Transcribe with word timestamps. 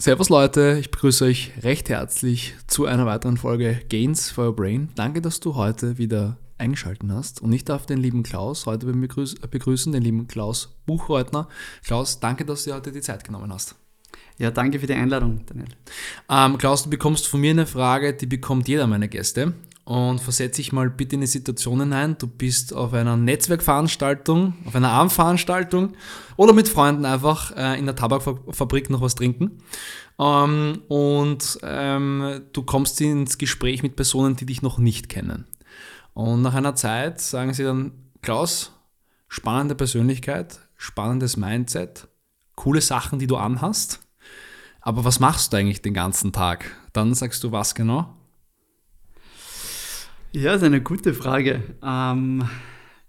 Servus 0.00 0.30
Leute, 0.30 0.78
ich 0.80 0.90
begrüße 0.90 1.26
euch 1.26 1.52
recht 1.62 1.90
herzlich 1.90 2.54
zu 2.66 2.86
einer 2.86 3.04
weiteren 3.04 3.36
Folge 3.36 3.82
Gains 3.90 4.30
for 4.30 4.46
Your 4.46 4.56
Brain. 4.56 4.88
Danke, 4.94 5.20
dass 5.20 5.40
du 5.40 5.56
heute 5.56 5.98
wieder 5.98 6.38
eingeschaltet 6.56 7.06
hast 7.10 7.42
und 7.42 7.52
ich 7.52 7.66
darf 7.66 7.84
den 7.84 7.98
lieben 7.98 8.22
Klaus 8.22 8.64
heute 8.64 8.86
begrüßen, 8.86 9.92
den 9.92 10.02
lieben 10.02 10.26
Klaus 10.26 10.74
Buchreutner. 10.86 11.48
Klaus, 11.84 12.18
danke, 12.18 12.46
dass 12.46 12.64
du 12.64 12.70
dir 12.70 12.76
heute 12.76 12.92
die 12.92 13.02
Zeit 13.02 13.24
genommen 13.24 13.52
hast. 13.52 13.74
Ja, 14.38 14.50
danke 14.50 14.80
für 14.80 14.86
die 14.86 14.94
Einladung, 14.94 15.44
Daniel. 15.44 15.68
Ähm, 16.30 16.56
Klaus, 16.56 16.84
du 16.84 16.88
bekommst 16.88 17.28
von 17.28 17.42
mir 17.42 17.50
eine 17.50 17.66
Frage, 17.66 18.14
die 18.14 18.24
bekommt 18.24 18.68
jeder 18.68 18.86
meiner 18.86 19.08
Gäste. 19.08 19.52
Und 19.90 20.20
versetze 20.20 20.58
dich 20.58 20.72
mal 20.72 20.88
bitte 20.88 21.16
in 21.16 21.20
die 21.20 21.26
Situation 21.26 21.80
hinein. 21.80 22.14
Du 22.16 22.28
bist 22.28 22.72
auf 22.72 22.94
einer 22.94 23.16
Netzwerkveranstaltung, 23.16 24.54
auf 24.64 24.76
einer 24.76 24.90
Abendveranstaltung 24.90 25.96
oder 26.36 26.52
mit 26.52 26.68
Freunden 26.68 27.04
einfach 27.04 27.56
äh, 27.56 27.76
in 27.76 27.86
der 27.86 27.96
Tabakfabrik 27.96 28.88
noch 28.88 29.00
was 29.00 29.16
trinken. 29.16 29.58
Ähm, 30.16 30.82
und 30.86 31.58
ähm, 31.64 32.42
du 32.52 32.62
kommst 32.62 33.00
ins 33.00 33.36
Gespräch 33.36 33.82
mit 33.82 33.96
Personen, 33.96 34.36
die 34.36 34.46
dich 34.46 34.62
noch 34.62 34.78
nicht 34.78 35.08
kennen. 35.08 35.48
Und 36.14 36.40
nach 36.42 36.54
einer 36.54 36.76
Zeit 36.76 37.20
sagen 37.20 37.52
sie 37.52 37.64
dann, 37.64 37.90
Klaus, 38.22 38.70
spannende 39.26 39.74
Persönlichkeit, 39.74 40.60
spannendes 40.76 41.36
Mindset, 41.36 42.06
coole 42.54 42.80
Sachen, 42.80 43.18
die 43.18 43.26
du 43.26 43.36
anhast. 43.36 43.98
Aber 44.82 45.04
was 45.04 45.18
machst 45.18 45.52
du 45.52 45.56
eigentlich 45.56 45.82
den 45.82 45.94
ganzen 45.94 46.32
Tag? 46.32 46.76
Dann 46.92 47.12
sagst 47.12 47.42
du 47.42 47.50
was 47.50 47.74
genau? 47.74 48.19
Ja, 50.32 50.52
das 50.52 50.62
ist 50.62 50.66
eine 50.66 50.80
gute 50.80 51.12
Frage. 51.12 51.62
Ähm, 51.82 52.48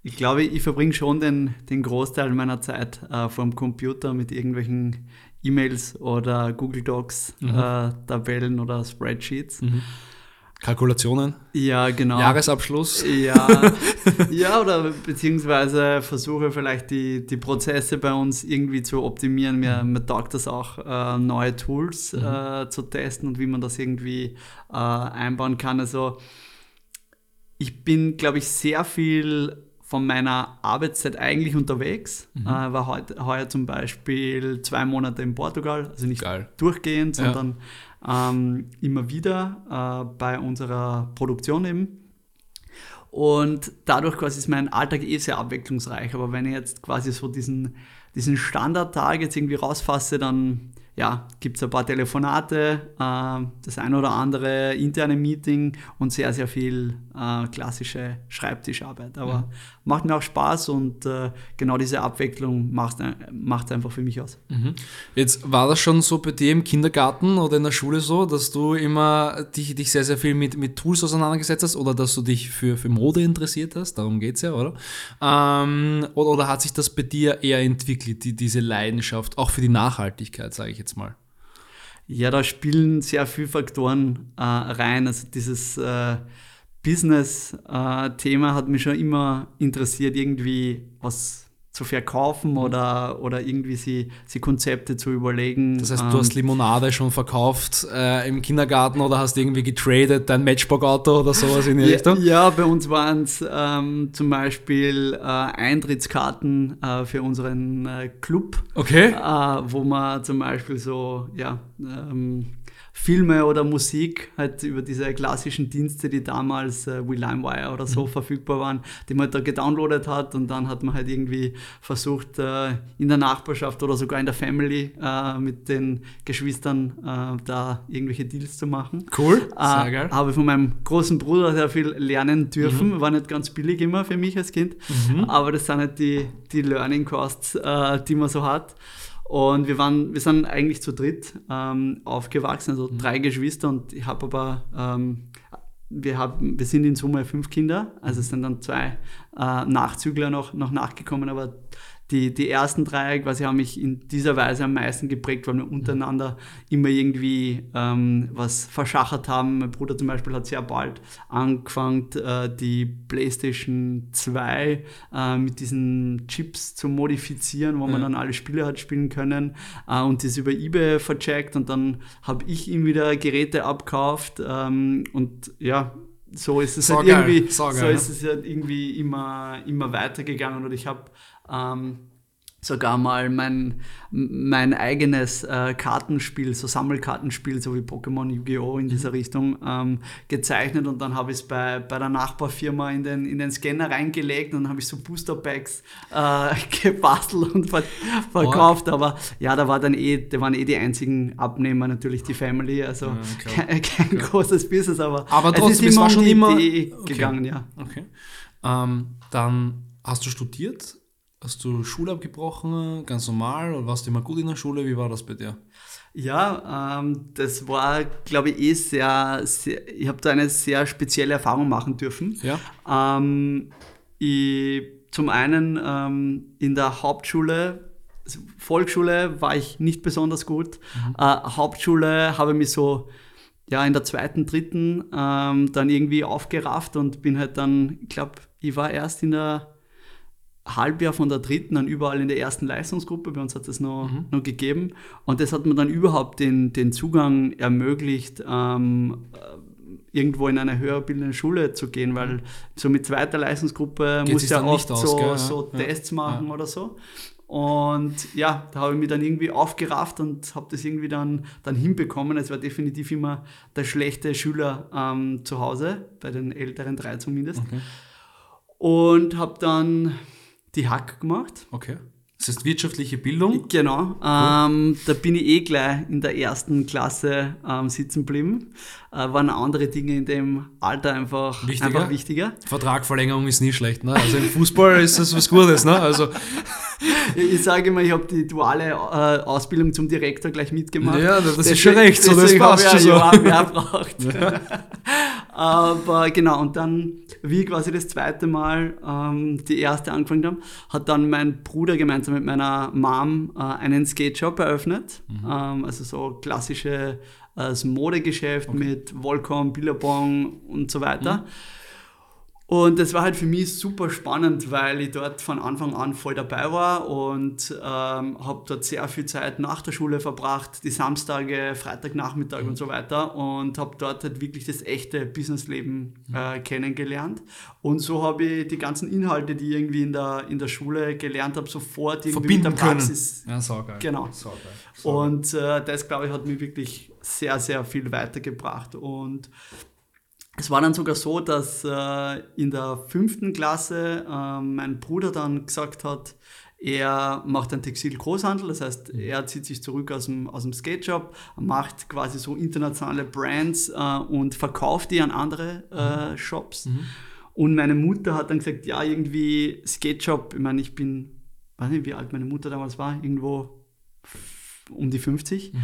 ich 0.01 0.15
glaube, 0.15 0.43
ich 0.43 0.63
verbringe 0.63 0.93
schon 0.93 1.19
den, 1.19 1.53
den 1.69 1.83
Großteil 1.83 2.31
meiner 2.31 2.61
Zeit 2.61 2.99
äh, 3.11 3.29
vom 3.29 3.55
Computer 3.55 4.13
mit 4.15 4.31
irgendwelchen 4.31 5.07
E-Mails 5.43 5.99
oder 6.01 6.51
Google 6.53 6.81
Docs, 6.81 7.35
mhm. 7.39 7.49
äh, 7.49 7.91
Tabellen 8.07 8.59
oder 8.59 8.83
Spreadsheets. 8.83 9.61
Mhm. 9.61 9.83
Kalkulationen? 10.61 11.35
Ja, 11.53 11.89
genau. 11.89 12.19
Jahresabschluss? 12.19 13.03
Ja, 13.03 13.73
ja 14.31 14.61
oder 14.61 14.91
beziehungsweise 15.05 16.01
versuche 16.01 16.51
vielleicht 16.51 16.91
die, 16.91 17.25
die 17.25 17.37
Prozesse 17.37 17.97
bei 17.97 18.13
uns 18.13 18.43
irgendwie 18.43 18.83
zu 18.83 19.03
optimieren. 19.03 19.59
Mir, 19.59 19.83
mhm. 19.83 19.93
mir 19.93 20.05
taugt 20.05 20.33
das 20.33 20.47
auch, 20.47 20.79
äh, 20.79 21.19
neue 21.19 21.55
Tools 21.55 22.13
mhm. 22.13 22.23
äh, 22.23 22.69
zu 22.69 22.83
testen 22.83 23.27
und 23.27 23.37
wie 23.39 23.47
man 23.47 23.61
das 23.61 23.77
irgendwie 23.77 24.35
äh, 24.71 24.75
einbauen 24.75 25.57
kann. 25.57 25.79
Also 25.79 26.17
ich 27.61 27.83
bin, 27.83 28.17
glaube 28.17 28.39
ich, 28.39 28.47
sehr 28.47 28.83
viel 28.83 29.55
von 29.81 30.07
meiner 30.07 30.57
Arbeitszeit 30.63 31.15
eigentlich 31.15 31.55
unterwegs. 31.55 32.27
Mhm. 32.33 32.47
Äh, 32.47 32.73
war 32.73 32.87
heute, 32.87 33.23
heuer 33.23 33.49
zum 33.49 33.67
Beispiel 33.67 34.63
zwei 34.63 34.83
Monate 34.83 35.21
in 35.21 35.35
Portugal, 35.35 35.89
also 35.89 36.07
nicht 36.07 36.21
Geil. 36.21 36.49
durchgehend, 36.57 37.17
sondern 37.17 37.57
ja. 38.03 38.31
ähm, 38.31 38.71
immer 38.81 39.09
wieder 39.09 39.61
äh, 39.69 40.15
bei 40.17 40.39
unserer 40.39 41.11
Produktion 41.13 41.65
eben. 41.65 41.87
Und 43.11 43.71
dadurch 43.85 44.17
quasi 44.17 44.39
ist 44.39 44.47
mein 44.47 44.73
Alltag 44.73 45.03
eh 45.03 45.17
sehr 45.19 45.37
abwechslungsreich. 45.37 46.15
Aber 46.15 46.31
wenn 46.31 46.47
ich 46.47 46.53
jetzt 46.53 46.81
quasi 46.81 47.11
so 47.11 47.27
diesen, 47.27 47.75
diesen 48.15 48.37
Standardtag 48.37 49.21
jetzt 49.21 49.35
irgendwie 49.35 49.55
rausfasse, 49.55 50.17
dann 50.17 50.71
ja, 51.01 51.25
gibt 51.39 51.57
es 51.57 51.63
ein 51.63 51.71
paar 51.71 51.83
Telefonate, 51.83 52.93
äh, 52.99 53.47
das 53.65 53.79
ein 53.79 53.95
oder 53.95 54.11
andere 54.11 54.75
interne 54.75 55.15
Meeting 55.15 55.75
und 55.97 56.13
sehr, 56.13 56.31
sehr 56.31 56.47
viel 56.47 56.95
äh, 57.15 57.47
klassische 57.47 58.17
Schreibtischarbeit. 58.27 59.17
Aber. 59.17 59.49
Macht 59.83 60.05
mir 60.05 60.15
auch 60.15 60.21
Spaß 60.21 60.69
und 60.69 61.05
äh, 61.05 61.31
genau 61.57 61.77
diese 61.77 62.01
Abwechslung 62.01 62.71
macht 62.71 62.97
es 62.99 63.71
einfach 63.71 63.91
für 63.91 64.01
mich 64.01 64.21
aus. 64.21 64.37
Mhm. 64.49 64.75
Jetzt 65.15 65.51
war 65.51 65.67
das 65.67 65.79
schon 65.79 66.01
so 66.01 66.19
bei 66.19 66.31
dir 66.31 66.51
im 66.51 66.63
Kindergarten 66.63 67.37
oder 67.37 67.57
in 67.57 67.63
der 67.63 67.71
Schule 67.71 67.99
so, 67.99 68.25
dass 68.25 68.51
du 68.51 68.75
immer 68.75 69.43
dich, 69.55 69.73
dich 69.73 69.91
sehr, 69.91 70.03
sehr 70.03 70.17
viel 70.17 70.35
mit, 70.35 70.55
mit 70.55 70.75
Tools 70.75 71.03
auseinandergesetzt 71.03 71.63
hast 71.63 71.75
oder 71.75 71.95
dass 71.95 72.13
du 72.13 72.21
dich 72.21 72.51
für, 72.51 72.77
für 72.77 72.89
Mode 72.89 73.21
interessiert 73.23 73.75
hast? 73.75 73.95
Darum 73.95 74.19
geht 74.19 74.35
es 74.35 74.43
ja, 74.43 74.53
oder? 74.53 74.73
Ähm, 75.19 76.07
oder? 76.13 76.29
Oder 76.29 76.47
hat 76.47 76.61
sich 76.61 76.73
das 76.73 76.89
bei 76.89 77.03
dir 77.03 77.43
eher 77.43 77.59
entwickelt, 77.59 78.23
die, 78.23 78.35
diese 78.35 78.59
Leidenschaft, 78.59 79.37
auch 79.37 79.49
für 79.49 79.61
die 79.61 79.69
Nachhaltigkeit, 79.69 80.53
sage 80.53 80.71
ich 80.71 80.77
jetzt 80.77 80.95
mal? 80.95 81.15
Ja, 82.07 82.29
da 82.29 82.43
spielen 82.43 83.01
sehr 83.01 83.25
viele 83.25 83.47
Faktoren 83.47 84.33
äh, 84.37 84.43
rein. 84.43 85.07
Also 85.07 85.27
dieses 85.33 85.77
äh, 85.77 86.17
Business-Thema 86.83 88.53
hat 88.55 88.67
mich 88.67 88.83
schon 88.83 88.95
immer 88.95 89.47
interessiert, 89.59 90.15
irgendwie 90.15 90.83
was 90.99 91.51
zu 91.71 91.85
verkaufen 91.85 92.57
oder, 92.57 93.21
oder 93.21 93.41
irgendwie 93.41 93.77
sie, 93.77 94.11
sie 94.25 94.41
Konzepte 94.41 94.97
zu 94.97 95.09
überlegen. 95.09 95.77
Das 95.77 95.91
heißt, 95.91 96.03
du 96.11 96.17
hast 96.17 96.31
ähm, 96.31 96.41
Limonade 96.41 96.91
schon 96.91 97.11
verkauft 97.11 97.87
äh, 97.93 98.27
im 98.27 98.41
Kindergarten 98.41 98.99
oder 98.99 99.19
hast 99.19 99.37
irgendwie 99.37 99.63
getradet, 99.63 100.29
dein 100.29 100.43
Matchbox-Auto 100.43 101.21
oder 101.21 101.33
sowas 101.33 101.67
in 101.67 101.77
die 101.77 101.85
ja, 101.85 101.89
Richtung? 101.91 102.21
Ja, 102.21 102.49
bei 102.49 102.65
uns 102.65 102.89
waren 102.89 103.23
es 103.23 103.43
ähm, 103.49 104.09
zum 104.11 104.29
Beispiel 104.29 105.13
äh, 105.13 105.25
Eintrittskarten 105.25 106.81
äh, 106.83 107.05
für 107.05 107.23
unseren 107.23 107.85
äh, 107.85 108.09
Club, 108.19 108.61
okay. 108.75 109.11
Äh, 109.11 109.61
wo 109.65 109.85
man 109.85 110.25
zum 110.25 110.39
Beispiel 110.39 110.77
so, 110.77 111.29
ja, 111.37 111.59
ähm, 111.79 112.47
Filme 113.03 113.43
oder 113.45 113.63
Musik 113.63 114.31
halt 114.37 114.61
über 114.61 114.83
diese 114.83 115.11
klassischen 115.15 115.71
Dienste, 115.71 116.07
die 116.07 116.23
damals 116.23 116.85
äh, 116.85 117.01
wie 117.09 117.15
LimeWire 117.15 117.71
oder 117.73 117.87
so 117.87 118.03
mhm. 118.03 118.09
verfügbar 118.09 118.59
waren, 118.59 118.81
die 119.09 119.15
man 119.15 119.23
halt 119.23 119.33
da 119.33 119.39
gedownloadet 119.39 120.07
hat 120.07 120.35
und 120.35 120.47
dann 120.47 120.67
hat 120.67 120.83
man 120.83 120.93
halt 120.93 121.09
irgendwie 121.09 121.55
versucht, 121.81 122.37
äh, 122.37 122.73
in 122.99 123.07
der 123.07 123.17
Nachbarschaft 123.17 123.81
oder 123.81 123.97
sogar 123.97 124.19
in 124.19 124.27
der 124.27 124.35
Family 124.35 124.91
äh, 125.01 125.39
mit 125.39 125.67
den 125.67 126.01
Geschwistern 126.25 126.93
äh, 126.99 127.41
da 127.43 127.83
irgendwelche 127.87 128.25
Deals 128.25 128.59
zu 128.59 128.67
machen. 128.67 129.07
Cool, 129.17 129.49
äh, 129.57 129.81
sehr 129.81 129.91
geil. 129.91 130.09
Habe 130.11 130.31
von 130.31 130.45
meinem 130.45 130.73
großen 130.83 131.17
Bruder 131.17 131.53
sehr 131.53 131.69
viel 131.69 131.87
lernen 131.97 132.51
dürfen, 132.51 132.89
mhm. 132.89 133.01
war 133.01 133.09
nicht 133.09 133.27
ganz 133.27 133.49
billig 133.49 133.81
immer 133.81 134.05
für 134.05 134.17
mich 134.17 134.37
als 134.37 134.51
Kind, 134.51 134.75
mhm. 135.09 135.23
aber 135.23 135.51
das 135.51 135.65
sind 135.65 135.77
halt 135.77 135.97
die, 135.97 136.27
die 136.51 136.61
Learning 136.61 137.05
Costs, 137.05 137.55
äh, 137.55 137.99
die 138.03 138.13
man 138.13 138.29
so 138.29 138.43
hat. 138.43 138.75
Und 139.31 139.65
wir 139.69 139.77
waren, 139.77 140.13
wir 140.13 140.19
sind 140.19 140.43
eigentlich 140.43 140.81
zu 140.81 140.91
dritt 140.91 141.39
ähm, 141.49 142.01
aufgewachsen, 142.03 142.71
also 142.71 142.89
mhm. 142.89 142.97
drei 142.97 143.17
Geschwister 143.17 143.69
und 143.69 143.93
ich 143.93 144.05
habe 144.05 144.25
aber, 144.25 144.65
ähm, 144.77 145.29
wir, 145.89 146.17
hab, 146.17 146.41
wir 146.41 146.65
sind 146.65 146.83
in 146.83 146.97
Summe 146.97 147.23
fünf 147.23 147.49
Kinder, 147.49 147.93
also 148.01 148.19
es 148.19 148.27
sind 148.27 148.43
dann 148.43 148.61
zwei 148.61 148.97
äh, 149.37 149.63
Nachzügler 149.63 150.29
noch, 150.29 150.53
noch 150.53 150.71
nachgekommen, 150.71 151.29
aber 151.29 151.55
die, 152.11 152.33
die 152.33 152.49
ersten 152.49 152.85
drei 152.85 153.19
quasi 153.19 153.43
haben 153.43 153.57
mich 153.57 153.79
in 153.79 154.07
dieser 154.07 154.35
Weise 154.35 154.65
am 154.65 154.73
meisten 154.73 155.07
geprägt, 155.07 155.47
weil 155.47 155.55
wir 155.55 155.71
untereinander 155.71 156.37
immer 156.69 156.89
irgendwie 156.89 157.63
ähm, 157.73 158.29
was 158.33 158.65
verschachert 158.65 159.29
haben. 159.29 159.59
Mein 159.59 159.71
Bruder 159.71 159.97
zum 159.97 160.07
Beispiel 160.07 160.33
hat 160.33 160.45
sehr 160.45 160.61
bald 160.61 161.01
angefangen, 161.29 162.09
äh, 162.13 162.53
die 162.53 162.85
PlayStation 162.85 164.09
2 164.11 164.83
äh, 165.13 165.37
mit 165.37 165.59
diesen 165.59 166.27
Chips 166.27 166.75
zu 166.75 166.89
modifizieren, 166.89 167.79
wo 167.79 167.85
ja. 167.85 167.91
man 167.91 168.01
dann 168.01 168.15
alle 168.15 168.33
Spiele 168.33 168.65
hat 168.65 168.79
spielen 168.79 169.09
können 169.09 169.55
äh, 169.87 170.01
und 170.01 170.23
das 170.23 170.37
über 170.37 170.51
eBay 170.51 170.99
vercheckt 170.99 171.55
und 171.55 171.69
dann 171.69 172.01
habe 172.23 172.45
ich 172.47 172.69
ihm 172.69 172.85
wieder 172.85 173.15
Geräte 173.15 173.63
abkauft 173.63 174.41
ähm, 174.45 175.05
und 175.13 175.51
ja, 175.59 175.95
so 176.33 176.61
ist 176.61 176.77
es 176.77 176.87
so 176.87 176.97
halt 176.97 177.07
geil. 177.07 177.29
irgendwie, 177.29 177.51
so, 177.51 177.65
geil, 177.65 177.73
so 177.75 177.87
ist 177.87 178.09
es 178.09 178.23
halt 178.23 178.45
irgendwie 178.45 178.99
immer, 178.99 179.63
immer 179.65 179.91
weitergegangen 179.91 180.65
und 180.65 180.71
ich 180.71 180.87
habe 180.87 181.11
ähm, 181.49 182.10
sogar 182.63 182.99
mal 182.99 183.29
mein, 183.29 183.81
mein 184.11 184.75
eigenes 184.75 185.43
äh, 185.43 185.73
Kartenspiel, 185.73 186.53
so 186.53 186.67
Sammelkartenspiel, 186.67 187.59
so 187.59 187.73
wie 187.73 187.79
Pokémon 187.79 188.29
Yu-Gi-Oh! 188.29 188.77
in 188.77 188.87
dieser 188.87 189.09
mhm. 189.09 189.15
Richtung 189.15 189.57
ähm, 189.65 189.99
gezeichnet 190.27 190.85
und 190.85 191.01
dann 191.01 191.15
habe 191.15 191.31
ich 191.31 191.39
es 191.39 191.47
bei, 191.47 191.79
bei 191.79 191.97
der 191.97 192.09
Nachbarfirma 192.09 192.91
in 192.91 193.03
den, 193.03 193.25
in 193.25 193.39
den 193.39 193.51
Scanner 193.51 193.89
reingelegt 193.89 194.53
und 194.53 194.63
dann 194.63 194.69
habe 194.69 194.79
ich 194.79 194.87
so 194.87 194.97
Booster-Packs 194.97 195.81
äh, 196.11 196.55
gebastelt 196.83 197.51
und 197.55 197.69
ver 197.69 197.81
verkauft, 198.31 198.87
oh. 198.89 198.93
aber 198.93 199.17
ja, 199.39 199.55
da 199.55 199.67
war 199.67 199.79
dann 199.79 199.95
eh, 199.95 200.29
da 200.29 200.39
waren 200.39 200.53
eh 200.53 200.63
die 200.63 200.75
einzigen 200.75 201.39
Abnehmer 201.39 201.87
natürlich 201.87 202.21
die 202.21 202.35
Family, 202.35 202.83
also 202.83 203.07
ja, 203.07 203.63
kein, 203.65 203.81
kein 203.81 204.17
großes 204.19 204.69
Business, 204.69 204.99
aber, 204.99 205.25
aber 205.31 205.51
trotzdem, 205.51 205.71
es 205.71 205.79
ist 205.79 205.81
immer 205.81 205.89
es 205.89 205.97
war 205.97 206.09
schon 206.11 206.23
um 206.23 206.29
immer 206.29 206.59
Idee 206.59 206.93
okay. 206.93 207.13
gegangen, 207.13 207.43
ja. 207.43 207.67
Okay. 207.75 208.05
Ähm, 208.63 209.15
dann 209.31 209.85
hast 210.03 210.23
du 210.27 210.29
studiert 210.29 211.00
Hast 211.43 211.63
du 211.63 211.83
Schule 211.83 212.11
abgebrochen, 212.11 213.03
ganz 213.07 213.25
normal, 213.25 213.73
oder 213.73 213.87
warst 213.87 214.05
du 214.05 214.11
immer 214.11 214.21
gut 214.21 214.37
in 214.37 214.45
der 214.45 214.55
Schule? 214.55 214.85
Wie 214.85 214.95
war 214.95 215.09
das 215.09 215.23
bei 215.25 215.33
dir? 215.33 215.57
Ja, 216.13 216.99
ähm, 216.99 217.31
das 217.33 217.67
war, 217.67 218.03
glaube 218.03 218.51
ich, 218.51 218.59
eh 218.59 218.73
sehr, 218.75 219.41
sehr 219.45 219.87
ich 219.91 220.07
habe 220.07 220.21
da 220.21 220.29
eine 220.29 220.49
sehr 220.49 220.85
spezielle 220.85 221.33
Erfahrung 221.33 221.67
machen 221.67 221.97
dürfen. 221.97 222.39
Ja. 222.43 222.59
Ähm, 223.17 223.71
ich, 224.19 224.83
zum 225.09 225.29
einen 225.29 225.79
ähm, 225.83 226.55
in 226.59 226.75
der 226.75 227.01
Hauptschule, 227.01 227.91
also 228.23 228.39
Volksschule 228.59 229.41
war 229.41 229.55
ich 229.55 229.79
nicht 229.79 230.03
besonders 230.03 230.45
gut. 230.45 230.79
Mhm. 230.93 231.15
Äh, 231.17 231.23
Hauptschule 231.23 232.37
habe 232.37 232.51
ich 232.51 232.57
mich 232.57 232.71
so 232.71 233.09
ja, 233.67 233.83
in 233.83 233.93
der 233.93 234.03
zweiten, 234.03 234.45
dritten 234.45 235.05
ähm, 235.11 235.71
dann 235.71 235.89
irgendwie 235.89 236.23
aufgerafft 236.23 236.97
und 236.97 237.23
bin 237.23 237.39
halt 237.39 237.57
dann, 237.57 237.97
ich 238.01 238.09
glaube, 238.09 238.33
ich 238.59 238.75
war 238.75 238.91
erst 238.91 239.23
in 239.23 239.31
der 239.31 239.70
Halbjahr 240.65 241.13
von 241.13 241.29
der 241.29 241.39
dritten 241.39 241.75
dann 241.75 241.87
überall 241.87 242.21
in 242.21 242.27
der 242.27 242.37
ersten 242.37 242.67
Leistungsgruppe. 242.67 243.31
Bei 243.31 243.41
uns 243.41 243.55
hat 243.55 243.67
es 243.67 243.79
noch, 243.79 244.09
mhm. 244.11 244.25
noch 244.31 244.43
gegeben. 244.43 244.93
Und 245.25 245.39
das 245.39 245.53
hat 245.53 245.65
mir 245.65 245.75
dann 245.75 245.89
überhaupt 245.89 246.39
den, 246.39 246.71
den 246.73 246.91
Zugang 246.91 247.53
ermöglicht, 247.53 248.43
ähm, 248.47 249.25
irgendwo 250.11 250.47
in 250.47 250.57
eine 250.57 250.77
höher 250.77 251.01
bildende 251.01 251.33
Schule 251.33 251.73
zu 251.73 251.89
gehen, 251.89 252.15
weil 252.15 252.43
so 252.75 252.89
mit 252.89 253.05
zweiter 253.05 253.37
Leistungsgruppe 253.37 254.25
muss 254.29 254.49
ja 254.49 254.63
oft 254.63 254.91
aus, 254.91 255.01
so, 255.01 255.35
so 255.35 255.69
ja. 255.73 255.79
Tests 255.79 256.11
machen 256.11 256.47
ja. 256.47 256.53
oder 256.53 256.65
so. 256.65 256.97
Und 257.47 258.33
ja, 258.33 258.69
da 258.71 258.79
habe 258.79 258.93
ich 258.93 258.99
mich 258.99 259.09
dann 259.09 259.21
irgendwie 259.21 259.51
aufgerafft 259.51 260.21
und 260.21 260.55
habe 260.55 260.67
das 260.71 260.85
irgendwie 260.85 261.09
dann, 261.09 261.45
dann 261.63 261.75
hinbekommen. 261.75 262.37
Es 262.37 262.49
war 262.49 262.57
definitiv 262.57 263.11
immer 263.11 263.43
der 263.75 263.83
schlechte 263.83 264.33
Schüler 264.33 264.89
ähm, 264.95 265.41
zu 265.43 265.59
Hause, 265.59 266.05
bei 266.21 266.31
den 266.31 266.53
älteren 266.53 266.95
drei 266.95 267.17
zumindest. 267.17 267.59
Okay. 267.59 267.81
Und 268.77 269.37
habe 269.37 269.55
dann 269.59 270.17
die 270.75 270.89
Hack 270.89 271.19
gemacht. 271.19 271.67
Okay. 271.71 271.97
Das 272.41 272.47
heißt 272.47 272.65
wirtschaftliche 272.65 273.19
Bildung? 273.19 273.67
Genau. 273.67 274.15
Ähm, 274.23 274.97
da 275.05 275.13
bin 275.13 275.35
ich 275.35 275.45
eh 275.45 275.59
gleich 275.59 276.09
in 276.09 276.21
der 276.21 276.35
ersten 276.35 276.87
Klasse 276.87 277.55
ähm, 277.67 277.87
sitzen 277.87 278.25
geblieben. 278.25 278.73
Äh, 279.11 279.31
waren 279.31 279.51
andere 279.51 279.87
Dinge 279.87 280.15
in 280.15 280.25
dem 280.25 280.65
Alter 280.79 281.13
einfach 281.13 281.67
wichtiger. 281.67 281.85
Einfach 281.85 282.09
wichtiger. 282.09 282.53
Vertragverlängerung 282.65 283.45
ist 283.45 283.61
nie 283.61 283.71
schlecht. 283.71 284.03
Ne? 284.03 284.13
Also 284.13 284.37
im 284.37 284.49
Fußball 284.49 285.01
ist 285.01 285.19
das 285.19 285.35
was 285.35 285.49
Gutes. 285.49 285.85
Ne? 285.85 285.99
Also 285.99 286.29
ich 287.35 287.61
sage 287.63 287.89
immer, 287.89 288.01
ich 288.01 288.11
habe 288.11 288.25
die 288.25 288.47
duale 288.47 288.89
äh, 288.89 288.93
Ausbildung 288.93 289.93
zum 289.93 290.09
Direktor 290.09 290.49
gleich 290.49 290.71
mitgemacht. 290.71 291.19
Ja, 291.19 291.41
das 291.41 291.57
deswegen, 291.57 291.73
ist 291.73 291.79
schon 291.79 291.93
recht, 291.93 292.23
so 292.23 292.33
das 292.33 292.57
passt 292.57 292.89
schon 292.89 292.99
so. 293.01 293.09
mehr 293.43 293.63
braucht. 293.65 294.15
Ja. 294.23 294.61
Aber 295.61 296.31
genau, 296.31 296.59
und 296.59 296.75
dann, 296.75 297.19
wie 297.43 297.65
quasi 297.65 297.91
das 297.91 298.07
zweite 298.07 298.47
Mal 298.47 298.95
ähm, 299.07 299.63
die 299.63 299.77
erste 299.77 300.11
angefangen 300.11 300.43
haben, 300.43 300.63
hat 300.89 301.07
dann 301.07 301.29
mein 301.29 301.61
Bruder 301.61 301.97
gemeinsam 301.97 302.33
mit 302.33 302.43
meiner 302.43 302.89
Mom 302.95 303.51
äh, 303.55 303.59
einen 303.59 304.07
Skate-Shop 304.07 304.57
eröffnet. 304.57 305.21
Mhm. 305.27 305.45
Ähm, 305.47 305.85
also 305.85 306.03
so 306.03 306.39
klassische 306.41 307.19
äh, 307.55 307.75
Modegeschäft 307.85 308.69
okay. 308.69 308.77
mit 308.79 309.13
Volcom, 309.15 309.71
Billabong 309.71 310.61
und 310.67 310.89
so 310.89 310.99
weiter. 310.99 311.37
Mhm. 311.37 311.47
Und 312.71 312.99
das 312.99 313.13
war 313.13 313.23
halt 313.23 313.35
für 313.35 313.45
mich 313.45 313.77
super 313.77 314.09
spannend, 314.09 314.71
weil 314.71 315.01
ich 315.01 315.11
dort 315.11 315.41
von 315.41 315.59
Anfang 315.59 315.93
an 315.93 316.13
voll 316.13 316.35
dabei 316.35 316.71
war 316.71 317.09
und 317.09 317.69
ähm, 317.69 318.37
habe 318.39 318.63
dort 318.65 318.85
sehr 318.85 319.05
viel 319.09 319.25
Zeit 319.25 319.59
nach 319.59 319.81
der 319.81 319.91
Schule 319.91 320.21
verbracht, 320.21 320.81
die 320.85 320.89
Samstage, 320.89 321.75
Freitagnachmittag 321.75 322.61
mhm. 322.61 322.69
und 322.69 322.77
so 322.77 322.87
weiter 322.87 323.35
und 323.35 323.77
habe 323.77 323.97
dort 323.97 324.23
halt 324.23 324.39
wirklich 324.39 324.63
das 324.63 324.83
echte 324.83 325.25
Businessleben 325.25 326.13
mhm. 326.29 326.33
äh, 326.33 326.59
kennengelernt. 326.61 327.41
Und 327.81 327.99
so 327.99 328.23
habe 328.23 328.45
ich 328.45 328.69
die 328.69 328.77
ganzen 328.77 329.11
Inhalte, 329.11 329.53
die 329.53 329.71
ich 329.71 329.75
irgendwie 329.75 330.03
in 330.03 330.13
der, 330.13 330.45
in 330.47 330.57
der 330.57 330.69
Schule 330.69 331.17
gelernt 331.17 331.57
habe, 331.57 331.69
sofort 331.69 332.25
irgendwie 332.25 332.31
Verbinden 332.31 332.69
mit 332.69 332.79
der 332.79 332.85
Praxis. 332.85 333.41
Können. 333.43 333.55
Ja, 333.57 333.61
so 333.61 333.83
geil. 333.83 333.97
Genau. 333.99 334.29
So 334.31 334.47
geil. 334.47 334.57
So 334.95 335.09
und 335.09 335.53
äh, 335.55 335.83
das, 335.83 336.07
glaube 336.07 336.27
ich, 336.27 336.31
hat 336.31 336.45
mich 336.45 336.61
wirklich 336.61 337.11
sehr, 337.19 337.59
sehr 337.59 337.83
viel 337.83 338.09
weitergebracht. 338.13 338.95
Und 338.95 339.49
es 340.61 340.69
war 340.69 340.79
dann 340.79 340.93
sogar 340.93 341.15
so, 341.15 341.39
dass 341.39 341.83
äh, 341.83 342.43
in 342.55 342.69
der 342.69 343.03
fünften 343.07 343.51
Klasse 343.51 344.27
äh, 344.29 344.61
mein 344.61 344.99
Bruder 344.99 345.31
dann 345.31 345.65
gesagt 345.65 346.03
hat, 346.03 346.35
er 346.77 347.43
macht 347.47 347.73
einen 347.73 347.81
Textil-Großhandel, 347.81 348.67
das 348.67 348.81
heißt, 348.81 349.11
mhm. 349.11 349.19
er 349.21 349.47
zieht 349.47 349.65
sich 349.65 349.81
zurück 349.81 350.11
aus 350.11 350.25
dem, 350.25 350.47
aus 350.47 350.61
dem 350.61 350.73
Skate-Shop, 350.73 351.35
macht 351.55 352.09
quasi 352.09 352.37
so 352.37 352.55
internationale 352.55 353.23
Brands 353.23 353.89
äh, 353.89 354.17
und 354.29 354.53
verkauft 354.53 355.09
die 355.09 355.21
an 355.21 355.31
andere 355.31 355.83
äh, 355.91 356.31
mhm. 356.31 356.37
Shops. 356.37 356.85
Mhm. 356.85 356.99
Und 357.53 357.73
meine 357.73 357.95
Mutter 357.95 358.35
hat 358.35 358.51
dann 358.51 358.59
gesagt, 358.59 358.85
ja, 358.85 359.01
irgendwie 359.01 359.81
Skate-Shop, 359.87 360.53
ich 360.53 360.59
meine, 360.59 360.79
ich 360.79 360.93
bin, 360.93 361.41
weiß 361.77 361.89
nicht, 361.89 362.05
wie 362.05 362.13
alt 362.13 362.33
meine 362.33 362.45
Mutter 362.45 362.69
damals 362.69 362.99
war, 362.99 363.15
irgendwo 363.23 363.83
um 364.91 365.09
die 365.09 365.19
50. 365.19 365.73
Mhm. 365.73 365.79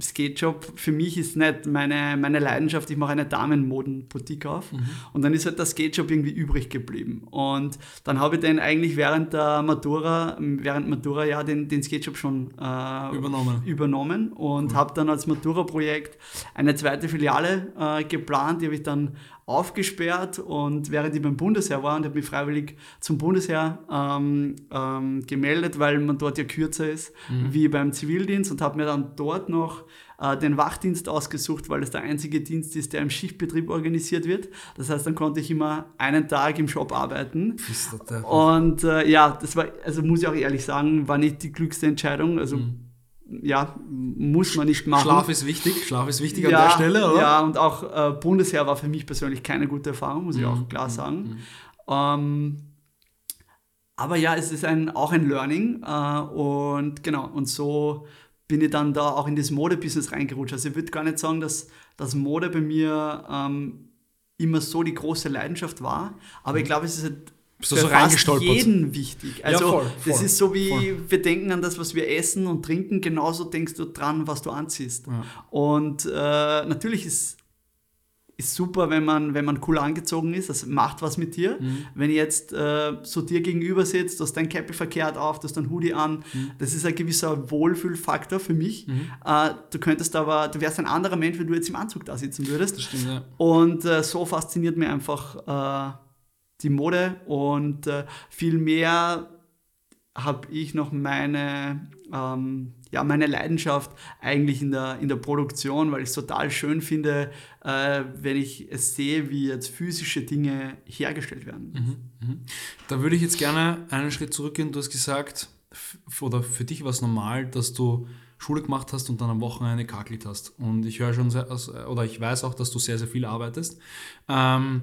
Skatejob 0.00 0.72
für 0.74 0.90
mich 0.90 1.16
ist 1.16 1.36
nicht 1.36 1.66
meine, 1.66 2.16
meine 2.16 2.40
Leidenschaft. 2.40 2.90
Ich 2.90 2.96
mache 2.96 3.12
eine 3.12 3.26
Damenmodenboutique 3.26 4.46
auf. 4.46 4.72
Mhm. 4.72 4.88
Und 5.12 5.22
dann 5.22 5.32
ist 5.32 5.46
halt 5.46 5.58
der 5.58 5.66
Skatejob 5.66 6.10
irgendwie 6.10 6.32
übrig 6.32 6.68
geblieben. 6.68 7.22
Und 7.30 7.78
dann 8.02 8.18
habe 8.18 8.34
ich 8.36 8.40
den 8.40 8.58
eigentlich 8.58 8.96
während 8.96 9.32
der 9.32 9.62
Matura, 9.62 10.36
während 10.40 10.88
Matura 10.88 11.24
ja 11.24 11.44
den, 11.44 11.68
den 11.68 11.82
Skatejob 11.82 12.16
schon 12.16 12.50
äh, 12.58 13.16
übernommen. 13.16 13.62
übernommen 13.64 14.32
und 14.32 14.72
cool. 14.72 14.76
habe 14.76 14.94
dann 14.94 15.08
als 15.08 15.28
Matura-Projekt 15.28 16.18
eine 16.54 16.74
zweite 16.74 17.08
Filiale 17.08 17.72
äh, 17.78 18.02
geplant. 18.04 18.62
Die 18.62 18.66
habe 18.66 18.74
ich 18.74 18.82
dann 18.82 19.16
aufgesperrt 19.46 20.38
und 20.38 20.90
während 20.90 21.14
ich 21.14 21.20
beim 21.20 21.36
Bundesheer 21.36 21.82
war 21.82 21.96
und 21.96 22.04
habe 22.04 22.14
mich 22.14 22.24
freiwillig 22.24 22.76
zum 23.00 23.18
Bundesheer 23.18 23.78
ähm, 23.90 24.56
ähm, 24.70 25.26
gemeldet, 25.26 25.78
weil 25.78 25.98
man 25.98 26.16
dort 26.16 26.38
ja 26.38 26.44
kürzer 26.44 26.88
ist 26.90 27.12
mhm. 27.28 27.52
wie 27.52 27.68
beim 27.68 27.92
Zivildienst 27.92 28.50
und 28.50 28.62
habe 28.62 28.78
mir 28.78 28.86
dann 28.86 29.16
dort 29.16 29.50
noch 29.50 29.84
äh, 30.18 30.36
den 30.38 30.56
Wachdienst 30.56 31.10
ausgesucht, 31.10 31.68
weil 31.68 31.82
es 31.82 31.90
der 31.90 32.02
einzige 32.02 32.40
Dienst 32.40 32.74
ist, 32.74 32.94
der 32.94 33.02
im 33.02 33.10
Schichtbetrieb 33.10 33.68
organisiert 33.68 34.26
wird. 34.26 34.48
Das 34.76 34.88
heißt, 34.88 35.06
dann 35.06 35.14
konnte 35.14 35.40
ich 35.40 35.50
immer 35.50 35.86
einen 35.98 36.26
Tag 36.26 36.58
im 36.58 36.68
Shop 36.68 36.92
arbeiten. 36.92 37.56
Und 38.24 38.82
äh, 38.82 39.06
ja, 39.06 39.36
das 39.38 39.56
war, 39.56 39.66
also 39.84 40.02
muss 40.02 40.22
ich 40.22 40.28
auch 40.28 40.34
ehrlich 40.34 40.64
sagen, 40.64 41.06
war 41.06 41.18
nicht 41.18 41.42
die 41.42 41.52
klügste 41.52 41.86
Entscheidung. 41.86 42.38
Also 42.38 42.56
mhm 42.56 42.83
ja, 43.42 43.78
muss 43.88 44.56
man 44.56 44.66
nicht 44.66 44.86
machen. 44.86 45.02
Schlaf 45.02 45.28
ist 45.28 45.46
wichtig, 45.46 45.86
Schlaf 45.86 46.08
ist 46.08 46.20
wichtig 46.20 46.44
ja, 46.44 46.50
an 46.50 46.64
der 46.64 46.70
Stelle, 46.70 47.12
oder? 47.12 47.20
Ja, 47.20 47.40
und 47.40 47.58
auch 47.58 47.82
äh, 47.82 48.12
Bundesheer 48.12 48.66
war 48.66 48.76
für 48.76 48.88
mich 48.88 49.06
persönlich 49.06 49.42
keine 49.42 49.66
gute 49.66 49.90
Erfahrung, 49.90 50.24
muss 50.24 50.36
ich 50.36 50.44
auch 50.44 50.58
mhm. 50.58 50.68
klar 50.68 50.88
mhm. 50.88 50.92
sagen. 50.92 51.18
Mhm. 51.18 51.38
Ähm, 51.88 52.56
aber 53.96 54.16
ja, 54.16 54.34
es 54.34 54.50
ist 54.50 54.64
ein, 54.64 54.90
auch 54.90 55.12
ein 55.12 55.28
Learning 55.28 55.82
äh, 55.86 56.20
und 56.20 57.02
genau, 57.02 57.26
und 57.28 57.48
so 57.48 58.06
bin 58.48 58.60
ich 58.60 58.70
dann 58.70 58.92
da 58.92 59.08
auch 59.08 59.26
in 59.26 59.36
das 59.36 59.50
Modebusiness 59.50 60.12
reingerutscht. 60.12 60.52
Also 60.52 60.68
ich 60.68 60.74
würde 60.74 60.90
gar 60.90 61.04
nicht 61.04 61.18
sagen, 61.18 61.40
dass 61.40 61.68
das 61.96 62.14
Mode 62.14 62.50
bei 62.50 62.60
mir 62.60 63.24
ähm, 63.30 63.88
immer 64.36 64.60
so 64.60 64.82
die 64.82 64.94
große 64.94 65.28
Leidenschaft 65.28 65.82
war, 65.82 66.14
aber 66.42 66.54
mhm. 66.54 66.62
ich 66.62 66.64
glaube, 66.64 66.86
es 66.86 66.98
ist 66.98 67.04
halt 67.04 67.32
bist 67.58 67.72
du 67.72 67.76
so 67.76 67.86
reingestolpert? 67.86 68.48
jeden 68.48 68.94
wichtig. 68.94 69.44
Also 69.44 69.64
ja, 69.64 69.70
voll, 69.70 69.82
voll, 69.84 70.12
das 70.12 70.22
ist 70.22 70.36
so 70.36 70.54
wie 70.54 70.68
voll. 70.68 71.00
wir 71.08 71.22
denken 71.22 71.52
an 71.52 71.62
das, 71.62 71.78
was 71.78 71.94
wir 71.94 72.10
essen 72.10 72.46
und 72.46 72.64
trinken, 72.64 73.00
genauso 73.00 73.44
denkst 73.44 73.74
du 73.74 73.84
dran, 73.84 74.26
was 74.26 74.42
du 74.42 74.50
anziehst. 74.50 75.06
Ja. 75.06 75.24
Und 75.50 76.04
äh, 76.04 76.10
natürlich 76.10 77.06
ist 77.06 77.38
ist 78.36 78.54
super, 78.54 78.90
wenn 78.90 79.04
man, 79.04 79.34
wenn 79.34 79.44
man 79.44 79.60
cool 79.66 79.78
angezogen 79.78 80.34
ist, 80.34 80.48
das 80.48 80.66
macht 80.66 81.02
was 81.02 81.16
mit 81.16 81.36
dir. 81.36 81.58
Mhm. 81.60 81.86
Wenn 81.94 82.10
jetzt 82.10 82.52
äh, 82.52 82.96
so 83.02 83.22
dir 83.22 83.40
gegenüber 83.40 83.86
sitzt, 83.86 84.18
du 84.18 84.24
hast 84.24 84.32
dein 84.32 84.48
Cappy 84.48 84.72
verkehrt 84.72 85.16
auf, 85.16 85.38
du 85.38 85.44
hast 85.44 85.56
dein 85.56 85.70
Hoodie 85.70 85.94
an, 85.94 86.24
mhm. 86.32 86.50
das 86.58 86.74
ist 86.74 86.84
ein 86.84 86.94
gewisser 86.94 87.50
Wohlfühlfaktor 87.50 88.40
für 88.40 88.54
mich. 88.54 88.88
Mhm. 88.88 89.08
Äh, 89.24 89.50
du 89.70 89.78
könntest 89.78 90.16
aber, 90.16 90.48
du 90.48 90.60
wärst 90.60 90.78
ein 90.78 90.86
anderer 90.86 91.16
Mensch, 91.16 91.38
wenn 91.38 91.46
du 91.46 91.54
jetzt 91.54 91.68
im 91.68 91.76
Anzug 91.76 92.04
da 92.04 92.16
sitzen 92.16 92.46
würdest. 92.48 92.82
Stimmt, 92.82 93.06
ja. 93.06 93.24
Und 93.36 93.84
äh, 93.84 94.02
so 94.02 94.24
fasziniert 94.24 94.76
mir 94.76 94.90
einfach 94.90 95.92
äh, 95.92 96.03
die 96.60 96.70
Mode 96.70 97.16
und 97.26 97.86
äh, 97.86 98.04
viel 98.30 98.58
habe 100.16 100.48
ich 100.52 100.74
noch 100.74 100.92
meine, 100.92 101.90
ähm, 102.12 102.74
ja, 102.92 103.02
meine 103.02 103.26
Leidenschaft 103.26 103.90
eigentlich 104.20 104.62
in 104.62 104.70
der, 104.70 105.00
in 105.00 105.08
der 105.08 105.16
Produktion, 105.16 105.90
weil 105.90 106.02
ich 106.02 106.10
es 106.10 106.14
total 106.14 106.50
schön 106.50 106.80
finde, 106.80 107.32
äh, 107.64 108.04
wenn 108.14 108.36
ich 108.36 108.70
es 108.70 108.94
sehe, 108.94 109.28
wie 109.30 109.48
jetzt 109.48 109.68
physische 109.68 110.22
Dinge 110.22 110.76
hergestellt 110.84 111.46
werden. 111.46 111.72
Mhm, 112.20 112.28
mh. 112.28 112.36
Da 112.86 113.02
würde 113.02 113.16
ich 113.16 113.22
jetzt 113.22 113.38
gerne 113.38 113.86
einen 113.90 114.12
Schritt 114.12 114.32
zurückgehen. 114.32 114.70
Du 114.70 114.78
hast 114.78 114.90
gesagt, 114.90 115.48
oder 116.20 116.44
für 116.44 116.64
dich 116.64 116.84
war 116.84 116.90
es 116.90 117.02
normal, 117.02 117.46
dass 117.46 117.72
du 117.72 118.06
Schule 118.38 118.62
gemacht 118.62 118.92
hast 118.92 119.10
und 119.10 119.20
dann 119.20 119.30
am 119.30 119.40
Wochenende 119.40 119.84
kakelt 119.84 120.26
hast. 120.26 120.58
Und 120.60 120.86
ich 120.86 121.00
höre 121.00 121.14
schon, 121.14 121.30
sehr, 121.30 121.48
oder 121.88 122.04
ich 122.04 122.20
weiß 122.20 122.44
auch, 122.44 122.54
dass 122.54 122.70
du 122.70 122.78
sehr, 122.78 122.98
sehr 122.98 123.08
viel 123.08 123.24
arbeitest. 123.24 123.80
Ähm, 124.28 124.82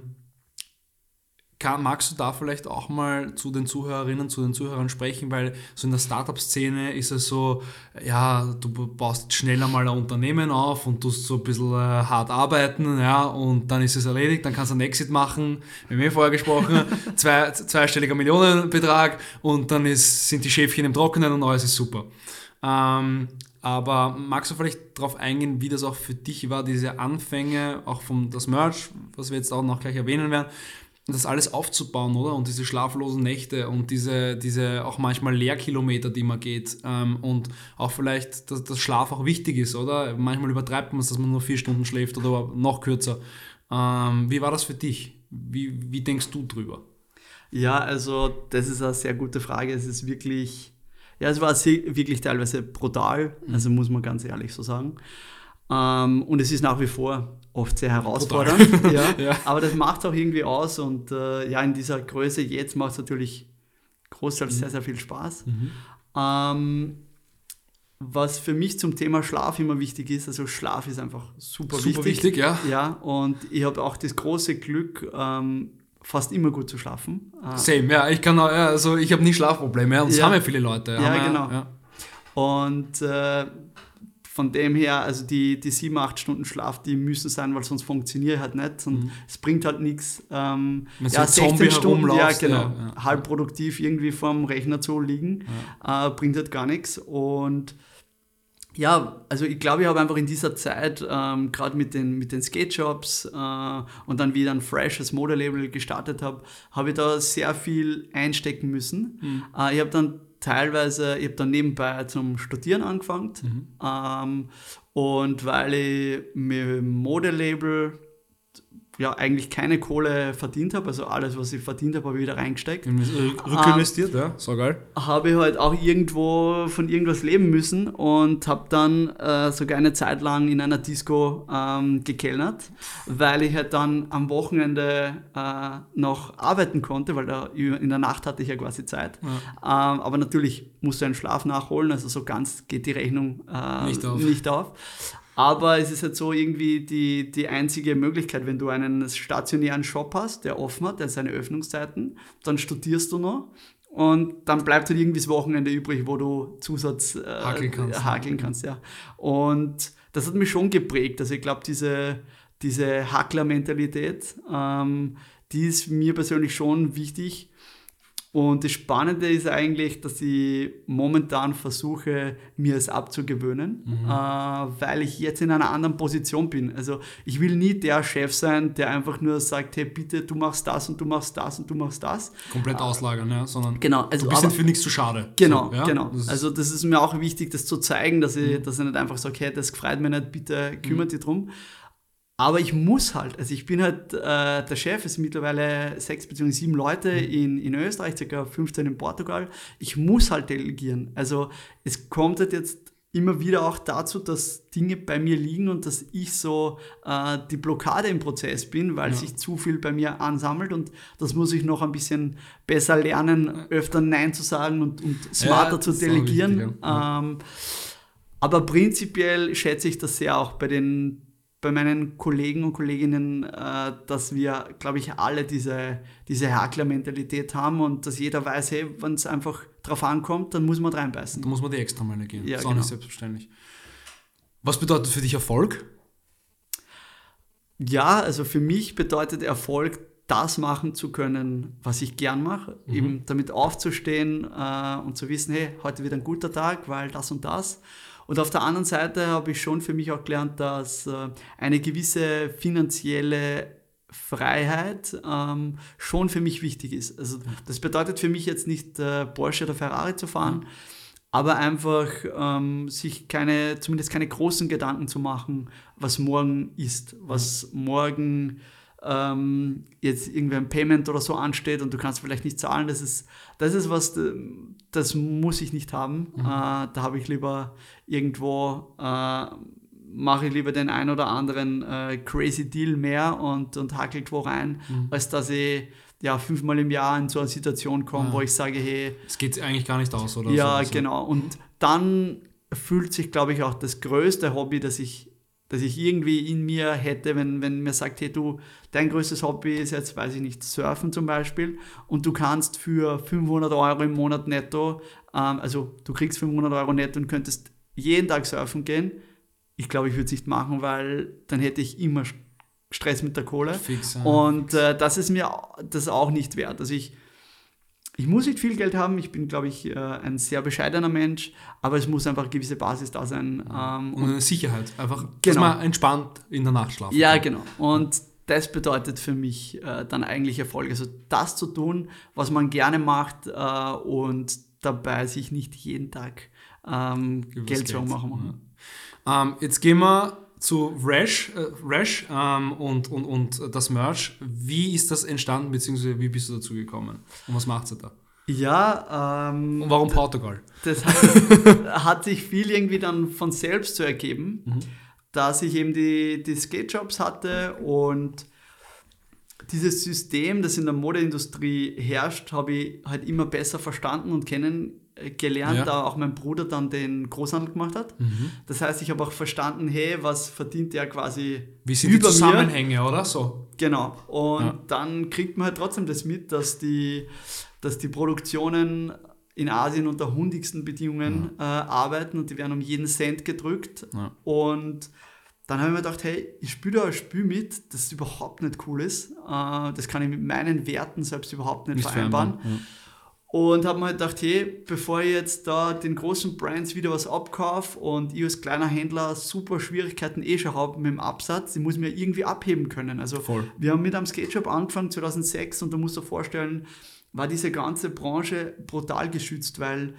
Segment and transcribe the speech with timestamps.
[1.61, 5.53] kann, magst du da vielleicht auch mal zu den Zuhörerinnen, zu den Zuhörern sprechen, weil
[5.75, 7.61] so in der Startup-Szene ist es so,
[8.03, 12.31] ja, du baust schneller mal ein Unternehmen auf und tust so ein bisschen äh, hart
[12.31, 16.03] arbeiten, ja, und dann ist es erledigt, dann kannst du einen Exit machen, wir haben
[16.03, 16.83] eh vorher gesprochen,
[17.15, 22.05] zwei, zweistelliger Millionenbetrag und dann ist, sind die Schäfchen im Trockenen und alles ist super.
[22.63, 23.27] Ähm,
[23.61, 28.01] aber magst du vielleicht darauf eingehen, wie das auch für dich war, diese Anfänge, auch
[28.01, 30.47] vom das Merch, was wir jetzt auch noch gleich erwähnen werden,
[31.07, 32.35] das alles aufzubauen, oder?
[32.35, 36.77] Und diese schlaflosen Nächte und diese, diese auch manchmal Leerkilometer, die man geht.
[36.83, 40.15] Ähm, und auch vielleicht, dass, dass Schlaf auch wichtig ist, oder?
[40.15, 43.19] Manchmal übertreibt man es, dass man nur vier Stunden schläft oder noch kürzer.
[43.71, 45.19] Ähm, wie war das für dich?
[45.31, 46.83] Wie, wie denkst du drüber?
[47.49, 49.73] Ja, also das ist eine sehr gute Frage.
[49.73, 50.71] Es ist wirklich,
[51.19, 53.53] ja, es war wirklich teilweise brutal, mhm.
[53.53, 54.97] also muss man ganz ehrlich so sagen.
[55.71, 58.69] Ähm, und es ist nach wie vor oft sehr herausfordernd.
[58.91, 59.37] ja, ja.
[59.45, 62.97] Aber das macht auch irgendwie aus und äh, ja, in dieser Größe jetzt macht es
[62.97, 63.49] natürlich
[64.09, 64.59] großteils mhm.
[64.59, 65.45] sehr, sehr viel Spaß.
[65.45, 65.71] Mhm.
[66.15, 66.97] Ähm,
[67.99, 72.03] was für mich zum Thema Schlaf immer wichtig ist, also Schlaf ist einfach super, super
[72.05, 72.23] wichtig.
[72.25, 72.57] wichtig ja.
[72.69, 72.87] ja.
[73.01, 77.31] Und ich habe auch das große Glück, ähm, fast immer gut zu schlafen.
[77.43, 80.25] Äh, Same, ja, ich kann auch, also ich habe nie Schlafprobleme und das ja.
[80.25, 80.93] haben ja viele Leute.
[80.93, 81.51] Ja, genau.
[81.51, 81.67] Ja.
[82.33, 83.45] Und äh,
[84.33, 87.81] von dem her, also die, die sieben, acht Stunden Schlaf, die müssen sein, weil sonst
[87.81, 89.11] funktioniert halt nicht und mhm.
[89.27, 90.23] es bringt halt nichts.
[90.31, 93.03] Ähm, ja, 16 Stunden, ja, genau, ja, ja.
[93.03, 95.43] halb produktiv irgendwie vorm Rechner zu liegen,
[95.85, 96.07] ja.
[96.07, 96.97] äh, bringt halt gar nichts.
[96.97, 97.75] Und
[98.73, 102.31] ja, also ich glaube, ich habe einfach in dieser Zeit, ähm, gerade mit den, mit
[102.31, 107.53] den Skate-Shops äh, und dann wieder ein freshes Modelabel gestartet habe, habe ich da sehr
[107.53, 109.19] viel einstecken müssen.
[109.21, 109.43] Mhm.
[109.57, 113.67] Äh, ich habe dann teilweise, ich habe dann nebenbei zum Studieren angefangen mhm.
[113.81, 114.49] ähm,
[114.93, 117.97] und weil ich mit dem Modelabel
[119.01, 122.37] ja eigentlich keine Kohle verdient habe, also alles, was ich verdient habe, habe ich wieder
[122.37, 122.87] reingesteckt.
[122.87, 124.81] Rückinvestiert, ähm, ja, so geil.
[124.95, 129.93] Habe ich halt auch irgendwo von irgendwas leben müssen und habe dann äh, sogar eine
[129.93, 132.71] Zeit lang in einer Disco ähm, gekellnert,
[133.07, 138.25] weil ich halt dann am Wochenende äh, noch arbeiten konnte, weil da in der Nacht
[138.25, 139.19] hatte ich ja quasi Zeit.
[139.21, 139.93] Ja.
[139.93, 144.05] Ähm, aber natürlich musste einen Schlaf nachholen, also so ganz geht die Rechnung äh, nicht
[144.05, 144.21] auf.
[144.21, 144.73] Nicht auf.
[145.35, 150.13] Aber es ist halt so irgendwie die, die einzige Möglichkeit, wenn du einen stationären Shop
[150.13, 153.49] hast, der offen hat, der seine Öffnungszeiten, dann studierst du noch
[153.91, 158.05] und dann bleibt halt irgendwie das Wochenende übrig, wo du Zusatz äh, hakeln kannst.
[158.05, 158.79] Hakeln kannst ja.
[159.17, 161.19] Und das hat mich schon geprägt.
[161.19, 162.19] Also ich glaube, diese,
[162.61, 165.17] diese Hackler-Mentalität, ähm,
[165.51, 167.49] die ist mir persönlich schon wichtig
[168.33, 174.05] und das Spannende ist eigentlich, dass ich momentan versuche, mir es abzugewöhnen, mhm.
[174.05, 176.73] äh, weil ich jetzt in einer anderen Position bin.
[176.73, 180.65] Also ich will nie der Chef sein, der einfach nur sagt, hey bitte, du machst
[180.65, 182.31] das und du machst das und du machst das.
[182.53, 185.33] Komplett äh, auslagern, ja, sondern genau, also, du bist aber, für nichts zu schade.
[185.35, 185.83] Genau, so, ja?
[185.83, 186.05] genau.
[186.13, 188.63] Das also das ist mir auch wichtig, das zu zeigen, dass ich, mhm.
[188.63, 191.09] dass ich nicht einfach sage, hey, das gefreut mir nicht, bitte kümmert mhm.
[191.09, 191.49] dich drum.
[192.41, 196.49] Aber ich muss halt, also ich bin halt, äh, der Chef ist mittlerweile sechs bzw.
[196.49, 197.29] sieben Leute mhm.
[197.29, 198.45] in, in Österreich, ca.
[198.45, 199.47] 15 in Portugal.
[199.77, 201.11] Ich muss halt delegieren.
[201.13, 201.49] Also
[201.83, 206.03] es kommt halt jetzt immer wieder auch dazu, dass Dinge bei mir liegen und dass
[206.13, 209.17] ich so äh, die Blockade im Prozess bin, weil ja.
[209.17, 213.67] sich zu viel bei mir ansammelt und das muss ich noch ein bisschen besser lernen,
[213.69, 216.57] öfter Nein zu sagen und, und smarter ja, zu delegieren.
[216.57, 217.19] Wichtig, ja.
[217.19, 217.37] ähm,
[218.39, 221.27] aber prinzipiell schätze ich das sehr auch bei den
[221.61, 227.81] bei meinen Kollegen und Kolleginnen, äh, dass wir, glaube ich, alle diese, diese Hakler-Mentalität haben
[227.81, 231.41] und dass jeder weiß, hey, wenn es einfach drauf ankommt, dann muss man reinbeißen.
[231.41, 232.47] Da muss man die extra Meile gehen.
[232.47, 232.71] Ja, das ist genau.
[232.71, 233.49] auch nicht selbstverständlich.
[234.63, 235.85] Was bedeutet für dich Erfolg?
[237.77, 242.79] Ja, also für mich bedeutet Erfolg, das machen zu können, was ich gern mache.
[242.85, 242.93] Mhm.
[242.93, 247.31] Eben damit aufzustehen äh, und zu wissen, hey, heute wird ein guter Tag, weil das
[247.31, 247.81] und das.
[248.27, 251.79] Und auf der anderen Seite habe ich schon für mich auch gelernt, dass äh, eine
[251.79, 257.17] gewisse finanzielle Freiheit ähm, schon für mich wichtig ist.
[257.17, 260.65] Also das bedeutet für mich jetzt nicht äh, Porsche oder Ferrari zu fahren,
[261.31, 267.69] aber einfach ähm, sich keine, zumindest keine großen Gedanken zu machen, was morgen ist, was
[267.71, 268.59] morgen
[269.03, 273.01] ähm, jetzt irgendwie ein Payment oder so ansteht und du kannst vielleicht nicht zahlen, das
[273.01, 273.27] ist,
[273.57, 274.19] das ist was,
[274.91, 276.27] das muss ich nicht haben.
[276.35, 276.41] Mhm.
[276.41, 279.45] Äh, da habe ich lieber irgendwo, äh,
[280.13, 284.39] mache ich lieber den ein oder anderen äh, crazy Deal mehr und, und hackelt wo
[284.41, 285.07] rein, mhm.
[285.09, 285.87] als dass ich
[286.21, 288.33] ja, fünfmal im Jahr in so eine Situation komme, ja.
[288.33, 289.15] wo ich sage, hey.
[289.25, 290.51] Es geht eigentlich gar nicht aus, oder?
[290.51, 291.23] Ja, so, genau.
[291.23, 292.41] Und dann
[292.71, 295.30] fühlt sich, glaube ich, auch das größte Hobby, das ich
[295.71, 298.59] dass ich irgendwie in mir hätte, wenn, wenn mir sagt, hey du,
[298.91, 303.19] dein größtes Hobby ist jetzt, weiß ich nicht, Surfen zum Beispiel und du kannst für
[303.19, 304.99] 500 Euro im Monat netto,
[305.33, 309.13] ähm, also du kriegst 500 Euro netto und könntest jeden Tag surfen gehen.
[309.77, 312.23] Ich glaube, ich würde es nicht machen, weil dann hätte ich immer
[312.91, 313.73] Stress mit der Kohle.
[313.73, 315.49] Fix, ja, und äh, das ist mir
[315.89, 316.81] das auch nicht wert.
[316.81, 317.13] Also ich,
[318.17, 321.53] ich muss nicht viel Geld haben, ich bin, glaube ich, äh, ein sehr bescheidener Mensch,
[321.81, 323.63] aber es muss einfach eine gewisse Basis da sein.
[323.73, 325.35] Ähm, und eine Sicherheit, einfach, genau.
[325.41, 327.41] dass man entspannt in der Nacht schlafen Ja, kann.
[327.43, 327.61] genau.
[327.77, 330.89] Und das bedeutet für mich äh, dann eigentlich Erfolg.
[330.89, 336.49] Also das zu tun, was man gerne macht äh, und dabei sich nicht jeden Tag
[336.85, 338.59] ähm, Geld zu machen.
[339.25, 339.43] Ja.
[339.43, 344.37] Ähm, jetzt gehen wir zu Rash, äh, Rash ähm, und, und, und das Merch.
[344.39, 347.19] Wie ist das entstanden, beziehungsweise wie bist du dazu gekommen?
[347.47, 348.11] Und was macht ihr da?
[348.47, 350.61] Ja, ähm, Und warum Portugal?
[350.83, 351.15] Das hat,
[352.05, 354.79] hat, sich viel irgendwie dann von selbst so ergeben, mhm.
[355.31, 358.45] dass ich eben die, die Skate-Jobs hatte und
[359.71, 364.45] dieses System, das in der Modeindustrie herrscht, habe ich halt immer besser verstanden und
[365.21, 365.85] kennengelernt, ja.
[365.85, 368.19] da auch mein Bruder dann den Großhandel gemacht hat.
[368.19, 368.51] Mhm.
[368.67, 372.33] Das heißt, ich habe auch verstanden, hey, was verdient der quasi Wie sind über die
[372.33, 373.05] Zusammenhänge, mir?
[373.05, 373.67] oder so?
[373.77, 374.15] Genau.
[374.27, 374.79] Und ja.
[374.87, 377.27] dann kriegt man halt trotzdem das mit, dass die,
[377.81, 379.13] dass die Produktionen
[379.55, 381.81] in Asien unter hundigsten Bedingungen ja.
[381.81, 384.07] äh, arbeiten und die werden um jeden Cent gedrückt.
[384.43, 385.09] Und
[385.67, 388.85] dann habe ich mir gedacht, hey, ich spiele da ein Spiel mit, das überhaupt nicht
[388.87, 389.31] cool ist.
[389.31, 392.59] Äh, das kann ich mit meinen Werten selbst überhaupt nicht, nicht vereinbaren.
[392.63, 392.69] Ja.
[393.51, 397.27] Und habe mir halt gedacht, hey, bevor ich jetzt da den großen Brands wieder was
[397.27, 401.81] abkaufe und ich als kleiner Händler super Schwierigkeiten eh schon habe mit dem Absatz, ich
[401.81, 403.19] muss mir irgendwie abheben können.
[403.19, 403.69] Also Voll.
[403.77, 406.87] wir haben mit einem Skate Shop angefangen 2006 und du musst dir vorstellen,
[407.33, 410.13] war diese ganze Branche brutal geschützt, weil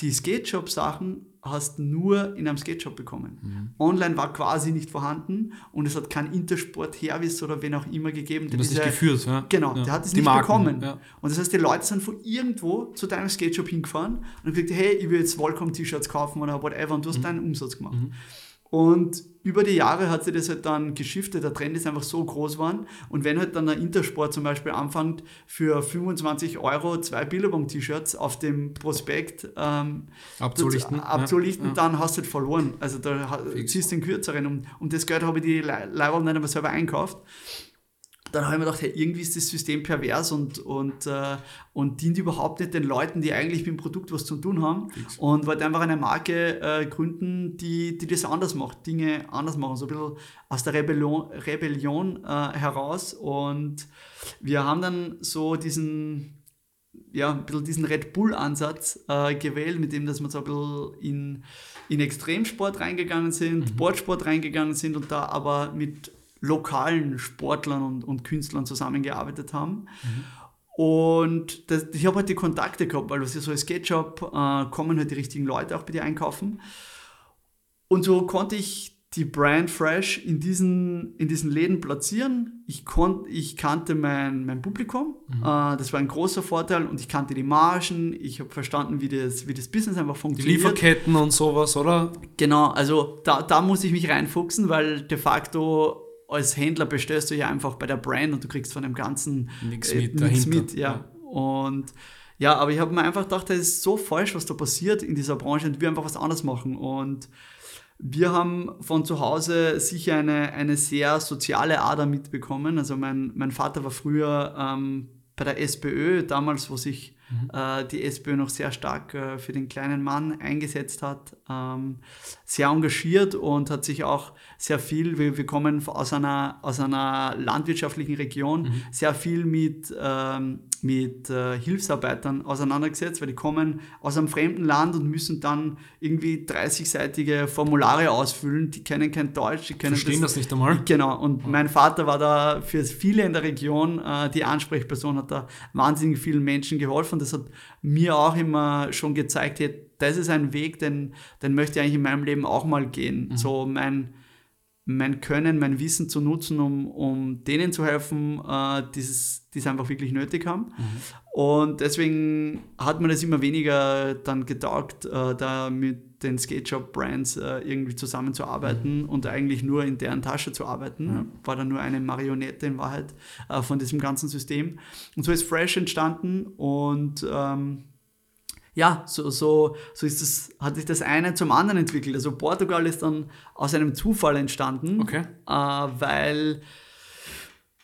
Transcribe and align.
die 0.00 0.10
Skate-Shop-Sachen 0.10 1.26
hast 1.42 1.78
nur 1.78 2.36
in 2.36 2.48
einem 2.48 2.56
Skate-Shop 2.56 2.96
bekommen. 2.96 3.38
Mhm. 3.42 3.70
Online 3.78 4.16
war 4.16 4.32
quasi 4.32 4.72
nicht 4.72 4.90
vorhanden 4.90 5.52
und 5.72 5.86
es 5.86 5.94
hat 5.94 6.08
keinen 6.08 6.32
Intersport-Hervis 6.32 7.42
oder 7.42 7.60
wen 7.60 7.74
auch 7.74 7.86
immer 7.92 8.12
gegeben. 8.12 8.48
Der 8.48 8.58
diese, 8.58 8.80
geführt, 8.80 9.26
ja? 9.26 9.44
Genau, 9.48 9.76
ja. 9.76 9.84
der 9.84 9.92
hat 9.92 10.06
es 10.06 10.14
nicht 10.14 10.24
Marken, 10.24 10.46
bekommen. 10.46 10.80
Ja. 10.82 10.98
Und 11.20 11.30
das 11.30 11.38
heißt, 11.38 11.52
die 11.52 11.58
Leute 11.58 11.84
sind 11.84 12.02
von 12.02 12.18
irgendwo 12.22 12.86
zu 12.94 13.06
deinem 13.06 13.28
Skate-Shop 13.28 13.68
hingefahren 13.68 14.24
und 14.42 14.54
gesagt, 14.54 14.70
hey, 14.70 14.94
ich 14.94 15.10
will 15.10 15.20
jetzt 15.20 15.38
Volcom-T-Shirts 15.38 16.08
kaufen 16.08 16.40
oder 16.40 16.62
whatever 16.62 16.94
und 16.94 17.04
du 17.04 17.10
hast 17.10 17.18
mhm. 17.18 17.22
deinen 17.22 17.38
Umsatz 17.40 17.76
gemacht. 17.76 17.98
Mhm. 18.00 18.12
Und 18.74 19.22
über 19.44 19.62
die 19.62 19.76
Jahre 19.76 20.10
hat 20.10 20.24
sich 20.24 20.34
das 20.34 20.48
halt 20.48 20.66
dann 20.66 20.94
geschiftet. 20.94 21.44
Der 21.44 21.54
Trend 21.54 21.76
ist 21.76 21.86
einfach 21.86 22.02
so 22.02 22.24
groß 22.24 22.54
geworden. 22.54 22.88
Und 23.08 23.22
wenn 23.22 23.38
halt 23.38 23.54
dann 23.54 23.66
der 23.66 23.76
Intersport 23.76 24.34
zum 24.34 24.42
Beispiel 24.42 24.72
anfängt, 24.72 25.22
für 25.46 25.80
25 25.80 26.58
Euro 26.58 27.00
zwei 27.00 27.24
Billabong-T-Shirts 27.24 28.16
auf 28.16 28.40
dem 28.40 28.74
Prospekt 28.74 29.48
ähm, 29.56 30.08
abzulichten, 30.40 30.98
abzulichten 30.98 31.68
ja, 31.68 31.72
dann 31.74 32.00
hast 32.00 32.16
du 32.16 32.22
halt 32.22 32.28
verloren. 32.28 32.74
Also 32.80 32.98
da 32.98 33.44
Fix. 33.52 33.70
ziehst 33.70 33.92
du 33.92 33.96
den 33.96 34.04
kürzeren. 34.04 34.44
Um, 34.44 34.62
um 34.80 34.88
das 34.88 35.06
Geld 35.06 35.22
habe 35.22 35.38
ich 35.38 35.44
die 35.44 35.60
Leihwahl 35.60 36.24
nicht 36.24 36.34
einmal 36.34 36.48
selber 36.48 36.70
einkauft 36.70 37.18
dann 38.34 38.46
habe 38.46 38.54
ich 38.54 38.58
mir 38.58 38.64
gedacht, 38.64 38.82
hey, 38.82 38.92
irgendwie 38.94 39.20
ist 39.20 39.36
das 39.36 39.48
System 39.48 39.82
pervers 39.82 40.32
und, 40.32 40.58
und, 40.58 41.06
äh, 41.06 41.36
und 41.72 42.00
dient 42.00 42.18
überhaupt 42.18 42.60
nicht 42.60 42.74
den 42.74 42.82
Leuten, 42.82 43.20
die 43.20 43.32
eigentlich 43.32 43.60
mit 43.60 43.68
dem 43.68 43.76
Produkt 43.76 44.12
was 44.12 44.24
zu 44.24 44.36
tun 44.36 44.62
haben. 44.62 44.90
Fix. 44.90 45.18
Und 45.18 45.46
wollte 45.46 45.64
einfach 45.64 45.80
eine 45.80 45.96
Marke 45.96 46.60
äh, 46.60 46.86
gründen, 46.86 47.56
die, 47.56 47.96
die 47.96 48.06
das 48.06 48.24
anders 48.24 48.54
macht, 48.54 48.86
Dinge 48.86 49.26
anders 49.32 49.56
machen, 49.56 49.76
so 49.76 49.86
ein 49.86 49.88
bisschen 49.88 50.16
aus 50.48 50.64
der 50.64 50.74
Rebellion, 50.74 51.30
Rebellion 51.30 52.24
äh, 52.24 52.28
heraus. 52.28 53.14
Und 53.14 53.86
wir 54.40 54.64
haben 54.64 54.82
dann 54.82 55.16
so 55.20 55.54
diesen, 55.56 56.42
ja, 57.12 57.32
ein 57.32 57.46
bisschen 57.46 57.64
diesen 57.64 57.84
Red 57.84 58.12
Bull-Ansatz 58.12 59.04
äh, 59.08 59.34
gewählt, 59.36 59.78
mit 59.78 59.92
dem, 59.92 60.06
dass 60.06 60.20
wir 60.20 60.30
so 60.30 60.38
ein 60.38 60.44
bisschen 60.44 60.94
in, 61.00 61.44
in 61.88 62.00
Extremsport 62.00 62.80
reingegangen 62.80 63.30
sind, 63.32 63.60
mhm. 63.60 63.68
Sportsport 63.68 64.26
reingegangen 64.26 64.74
sind 64.74 64.96
und 64.96 65.10
da 65.12 65.26
aber 65.26 65.72
mit 65.72 66.10
lokalen 66.44 67.18
Sportlern 67.18 67.82
und, 67.82 68.04
und 68.04 68.24
Künstlern 68.24 68.66
zusammengearbeitet 68.66 69.52
haben. 69.52 69.86
Mhm. 70.02 70.24
Und 70.76 71.70
das, 71.70 71.86
ich 71.92 72.04
habe 72.04 72.16
halt 72.16 72.28
die 72.28 72.34
Kontakte 72.34 72.86
gehabt, 72.86 73.08
weil 73.08 73.20
das 73.20 73.36
ist 73.36 73.44
so 73.44 73.52
ein 73.52 73.58
Skate-Shop, 73.58 74.32
äh, 74.34 74.64
kommen 74.70 74.98
halt 74.98 75.10
die 75.10 75.14
richtigen 75.14 75.46
Leute 75.46 75.76
auch 75.76 75.84
bei 75.84 75.92
dir 75.92 76.02
einkaufen. 76.02 76.60
Und 77.86 78.02
so 78.02 78.26
konnte 78.26 78.56
ich 78.56 78.94
die 79.14 79.24
Brand 79.24 79.70
Fresh 79.70 80.18
in 80.18 80.40
diesen, 80.40 81.14
in 81.16 81.28
diesen 81.28 81.50
Läden 81.50 81.80
platzieren. 81.80 82.64
Ich, 82.66 82.84
konnt, 82.84 83.28
ich 83.28 83.56
kannte 83.56 83.94
mein, 83.94 84.44
mein 84.46 84.62
Publikum, 84.62 85.16
mhm. 85.28 85.42
äh, 85.42 85.76
das 85.76 85.92
war 85.92 86.00
ein 86.00 86.08
großer 86.08 86.42
Vorteil 86.42 86.86
und 86.86 87.00
ich 87.00 87.08
kannte 87.08 87.34
die 87.34 87.42
Margen, 87.44 88.16
ich 88.18 88.40
habe 88.40 88.50
verstanden, 88.50 89.00
wie 89.00 89.08
das, 89.08 89.46
wie 89.46 89.54
das 89.54 89.68
Business 89.68 89.96
einfach 89.96 90.16
funktioniert. 90.16 90.58
Die 90.58 90.64
Lieferketten 90.64 91.14
und 91.14 91.32
sowas, 91.32 91.76
oder? 91.76 92.12
Genau, 92.36 92.70
also 92.70 93.20
da, 93.22 93.42
da 93.42 93.60
muss 93.60 93.84
ich 93.84 93.92
mich 93.92 94.08
reinfuchsen, 94.08 94.68
weil 94.68 95.02
de 95.02 95.18
facto 95.18 96.03
als 96.34 96.56
Händler 96.56 96.86
bestellst 96.86 97.30
du 97.30 97.34
ja 97.34 97.48
einfach 97.48 97.76
bei 97.76 97.86
der 97.86 97.96
Brand 97.96 98.32
und 98.32 98.44
du 98.44 98.48
kriegst 98.48 98.72
von 98.72 98.82
dem 98.82 98.94
Ganzen 98.94 99.50
nichts 99.62 99.90
äh, 99.92 100.02
mit. 100.02 100.20
Nichts 100.20 100.46
mit 100.46 100.74
ja. 100.74 101.04
ja. 101.22 101.28
Und 101.28 101.92
ja, 102.38 102.56
aber 102.56 102.72
ich 102.72 102.80
habe 102.80 102.92
mir 102.92 103.02
einfach 103.02 103.22
gedacht, 103.22 103.48
das 103.48 103.58
ist 103.58 103.82
so 103.82 103.96
falsch, 103.96 104.34
was 104.34 104.46
da 104.46 104.54
passiert 104.54 105.02
in 105.02 105.14
dieser 105.14 105.36
Branche 105.36 105.66
und 105.66 105.80
wir 105.80 105.88
einfach 105.88 106.04
was 106.04 106.16
anderes 106.16 106.42
machen. 106.42 106.76
Und 106.76 107.28
wir 107.98 108.32
haben 108.32 108.72
von 108.80 109.04
zu 109.04 109.20
Hause 109.20 109.78
sicher 109.78 110.16
eine, 110.16 110.52
eine 110.52 110.76
sehr 110.76 111.20
soziale 111.20 111.80
Ader 111.80 112.06
mitbekommen. 112.06 112.78
Also 112.78 112.96
mein, 112.96 113.32
mein 113.34 113.52
Vater 113.52 113.84
war 113.84 113.90
früher 113.90 114.54
ähm, 114.58 115.08
bei 115.36 115.44
der 115.44 115.60
SPÖ, 115.60 116.24
damals, 116.24 116.70
wo 116.70 116.76
sich 116.76 117.16
mhm. 117.30 117.50
äh, 117.52 117.84
die 117.84 118.02
SPÖ 118.02 118.36
noch 118.36 118.50
sehr 118.50 118.72
stark 118.72 119.14
äh, 119.14 119.38
für 119.38 119.52
den 119.52 119.68
kleinen 119.68 120.02
Mann 120.02 120.40
eingesetzt 120.40 121.02
hat, 121.02 121.36
ähm, 121.48 121.96
sehr 122.44 122.68
engagiert 122.68 123.34
und 123.34 123.70
hat 123.70 123.84
sich 123.84 124.02
auch 124.04 124.32
sehr 124.56 124.78
viel, 124.78 125.18
wir, 125.18 125.36
wir 125.36 125.46
kommen 125.46 125.86
aus 125.86 126.12
einer, 126.12 126.58
aus 126.62 126.80
einer 126.80 127.34
landwirtschaftlichen 127.38 128.14
Region, 128.14 128.62
mhm. 128.62 128.82
sehr 128.90 129.14
viel 129.14 129.44
mit, 129.44 129.94
ähm, 130.00 130.60
mit 130.80 131.28
äh, 131.28 131.58
Hilfsarbeitern 131.58 132.46
auseinandergesetzt, 132.46 133.20
weil 133.20 133.28
die 133.28 133.34
kommen 133.34 133.80
aus 134.00 134.16
einem 134.16 134.28
fremden 134.28 134.64
Land 134.64 134.94
und 134.94 135.06
müssen 135.06 135.40
dann 135.40 135.76
irgendwie 136.00 136.46
30-seitige 136.48 137.46
Formulare 137.46 138.10
ausfüllen, 138.10 138.70
die 138.70 138.82
kennen 138.82 139.10
kein 139.10 139.34
Deutsch, 139.34 139.68
die 139.68 139.74
können 139.74 139.96
Verstehen 139.96 140.22
das, 140.22 140.32
das 140.32 140.36
nicht 140.38 140.52
einmal. 140.52 140.80
Genau, 140.84 141.18
und 141.20 141.42
ja. 141.42 141.48
mein 141.48 141.68
Vater 141.68 142.06
war 142.06 142.18
da 142.18 142.62
für 142.62 142.84
viele 142.84 143.22
in 143.22 143.34
der 143.34 143.42
Region 143.42 143.98
äh, 143.98 144.30
die 144.30 144.44
Ansprechperson, 144.44 145.18
hat 145.18 145.30
da 145.30 145.46
wahnsinnig 145.74 146.18
vielen 146.18 146.42
Menschen 146.42 146.78
geholfen. 146.78 147.18
Das 147.18 147.34
hat 147.34 147.42
mir 147.82 148.16
auch 148.16 148.36
immer 148.36 148.92
schon 148.92 149.14
gezeigt, 149.14 149.60
hey, 149.60 149.84
das 150.04 150.16
ist 150.16 150.28
ein 150.28 150.52
Weg, 150.52 150.78
den, 150.78 151.14
den 151.42 151.54
möchte 151.54 151.78
ich 151.78 151.82
eigentlich 151.82 151.94
in 151.94 152.02
meinem 152.02 152.24
Leben 152.24 152.46
auch 152.46 152.64
mal 152.64 152.86
gehen. 152.86 153.28
Mhm. 153.28 153.36
So 153.36 153.66
mein 153.66 154.14
mein 154.86 155.22
Können, 155.22 155.58
mein 155.58 155.78
Wissen 155.80 156.10
zu 156.10 156.20
nutzen, 156.20 156.60
um, 156.60 156.86
um 156.90 157.44
denen 157.44 157.72
zu 157.72 157.86
helfen, 157.86 158.38
äh, 158.46 158.82
die 158.94 159.00
es 159.00 159.66
einfach 159.66 159.88
wirklich 159.88 160.12
nötig 160.12 160.46
haben. 160.46 160.72
Mhm. 160.76 161.32
Und 161.32 161.80
deswegen 161.80 162.64
hat 162.76 163.00
man 163.00 163.08
das 163.08 163.22
immer 163.22 163.40
weniger 163.40 164.14
dann 164.14 164.44
getaugt, 164.44 165.06
äh, 165.06 165.34
da 165.34 165.70
mit 165.70 166.22
den 166.22 166.38
Skate 166.38 166.68
Shop 166.68 166.92
Brands 166.92 167.36
äh, 167.36 167.58
irgendwie 167.60 167.96
zusammenzuarbeiten 167.96 169.02
mhm. 169.02 169.08
und 169.08 169.26
eigentlich 169.26 169.62
nur 169.62 169.84
in 169.84 169.96
deren 169.96 170.20
Tasche 170.20 170.52
zu 170.52 170.66
arbeiten. 170.66 171.06
Mhm. 171.06 171.32
War 171.44 171.56
dann 171.56 171.68
nur 171.68 171.80
eine 171.80 172.00
Marionette 172.00 172.66
in 172.66 172.76
Wahrheit 172.76 173.14
äh, 173.48 173.62
von 173.62 173.78
diesem 173.78 173.98
ganzen 173.98 174.28
System. 174.28 174.78
Und 175.16 175.22
so 175.22 175.32
ist 175.32 175.48
Fresh 175.48 175.78
entstanden 175.78 176.46
und 176.56 177.26
ähm, 177.30 177.84
ja, 178.74 179.04
so, 179.06 179.30
so, 179.30 179.76
so 179.94 180.06
ist 180.06 180.20
das, 180.20 180.50
hat 180.58 180.74
sich 180.76 180.84
das 180.84 181.00
eine 181.00 181.34
zum 181.34 181.52
anderen 181.52 181.78
entwickelt. 181.78 182.14
Also 182.14 182.36
Portugal 182.36 182.86
ist 182.86 183.02
dann 183.02 183.30
aus 183.54 183.74
einem 183.74 183.94
Zufall 183.94 184.36
entstanden, 184.36 185.00
okay. 185.00 185.22
äh, 185.46 185.52
weil, 185.52 186.60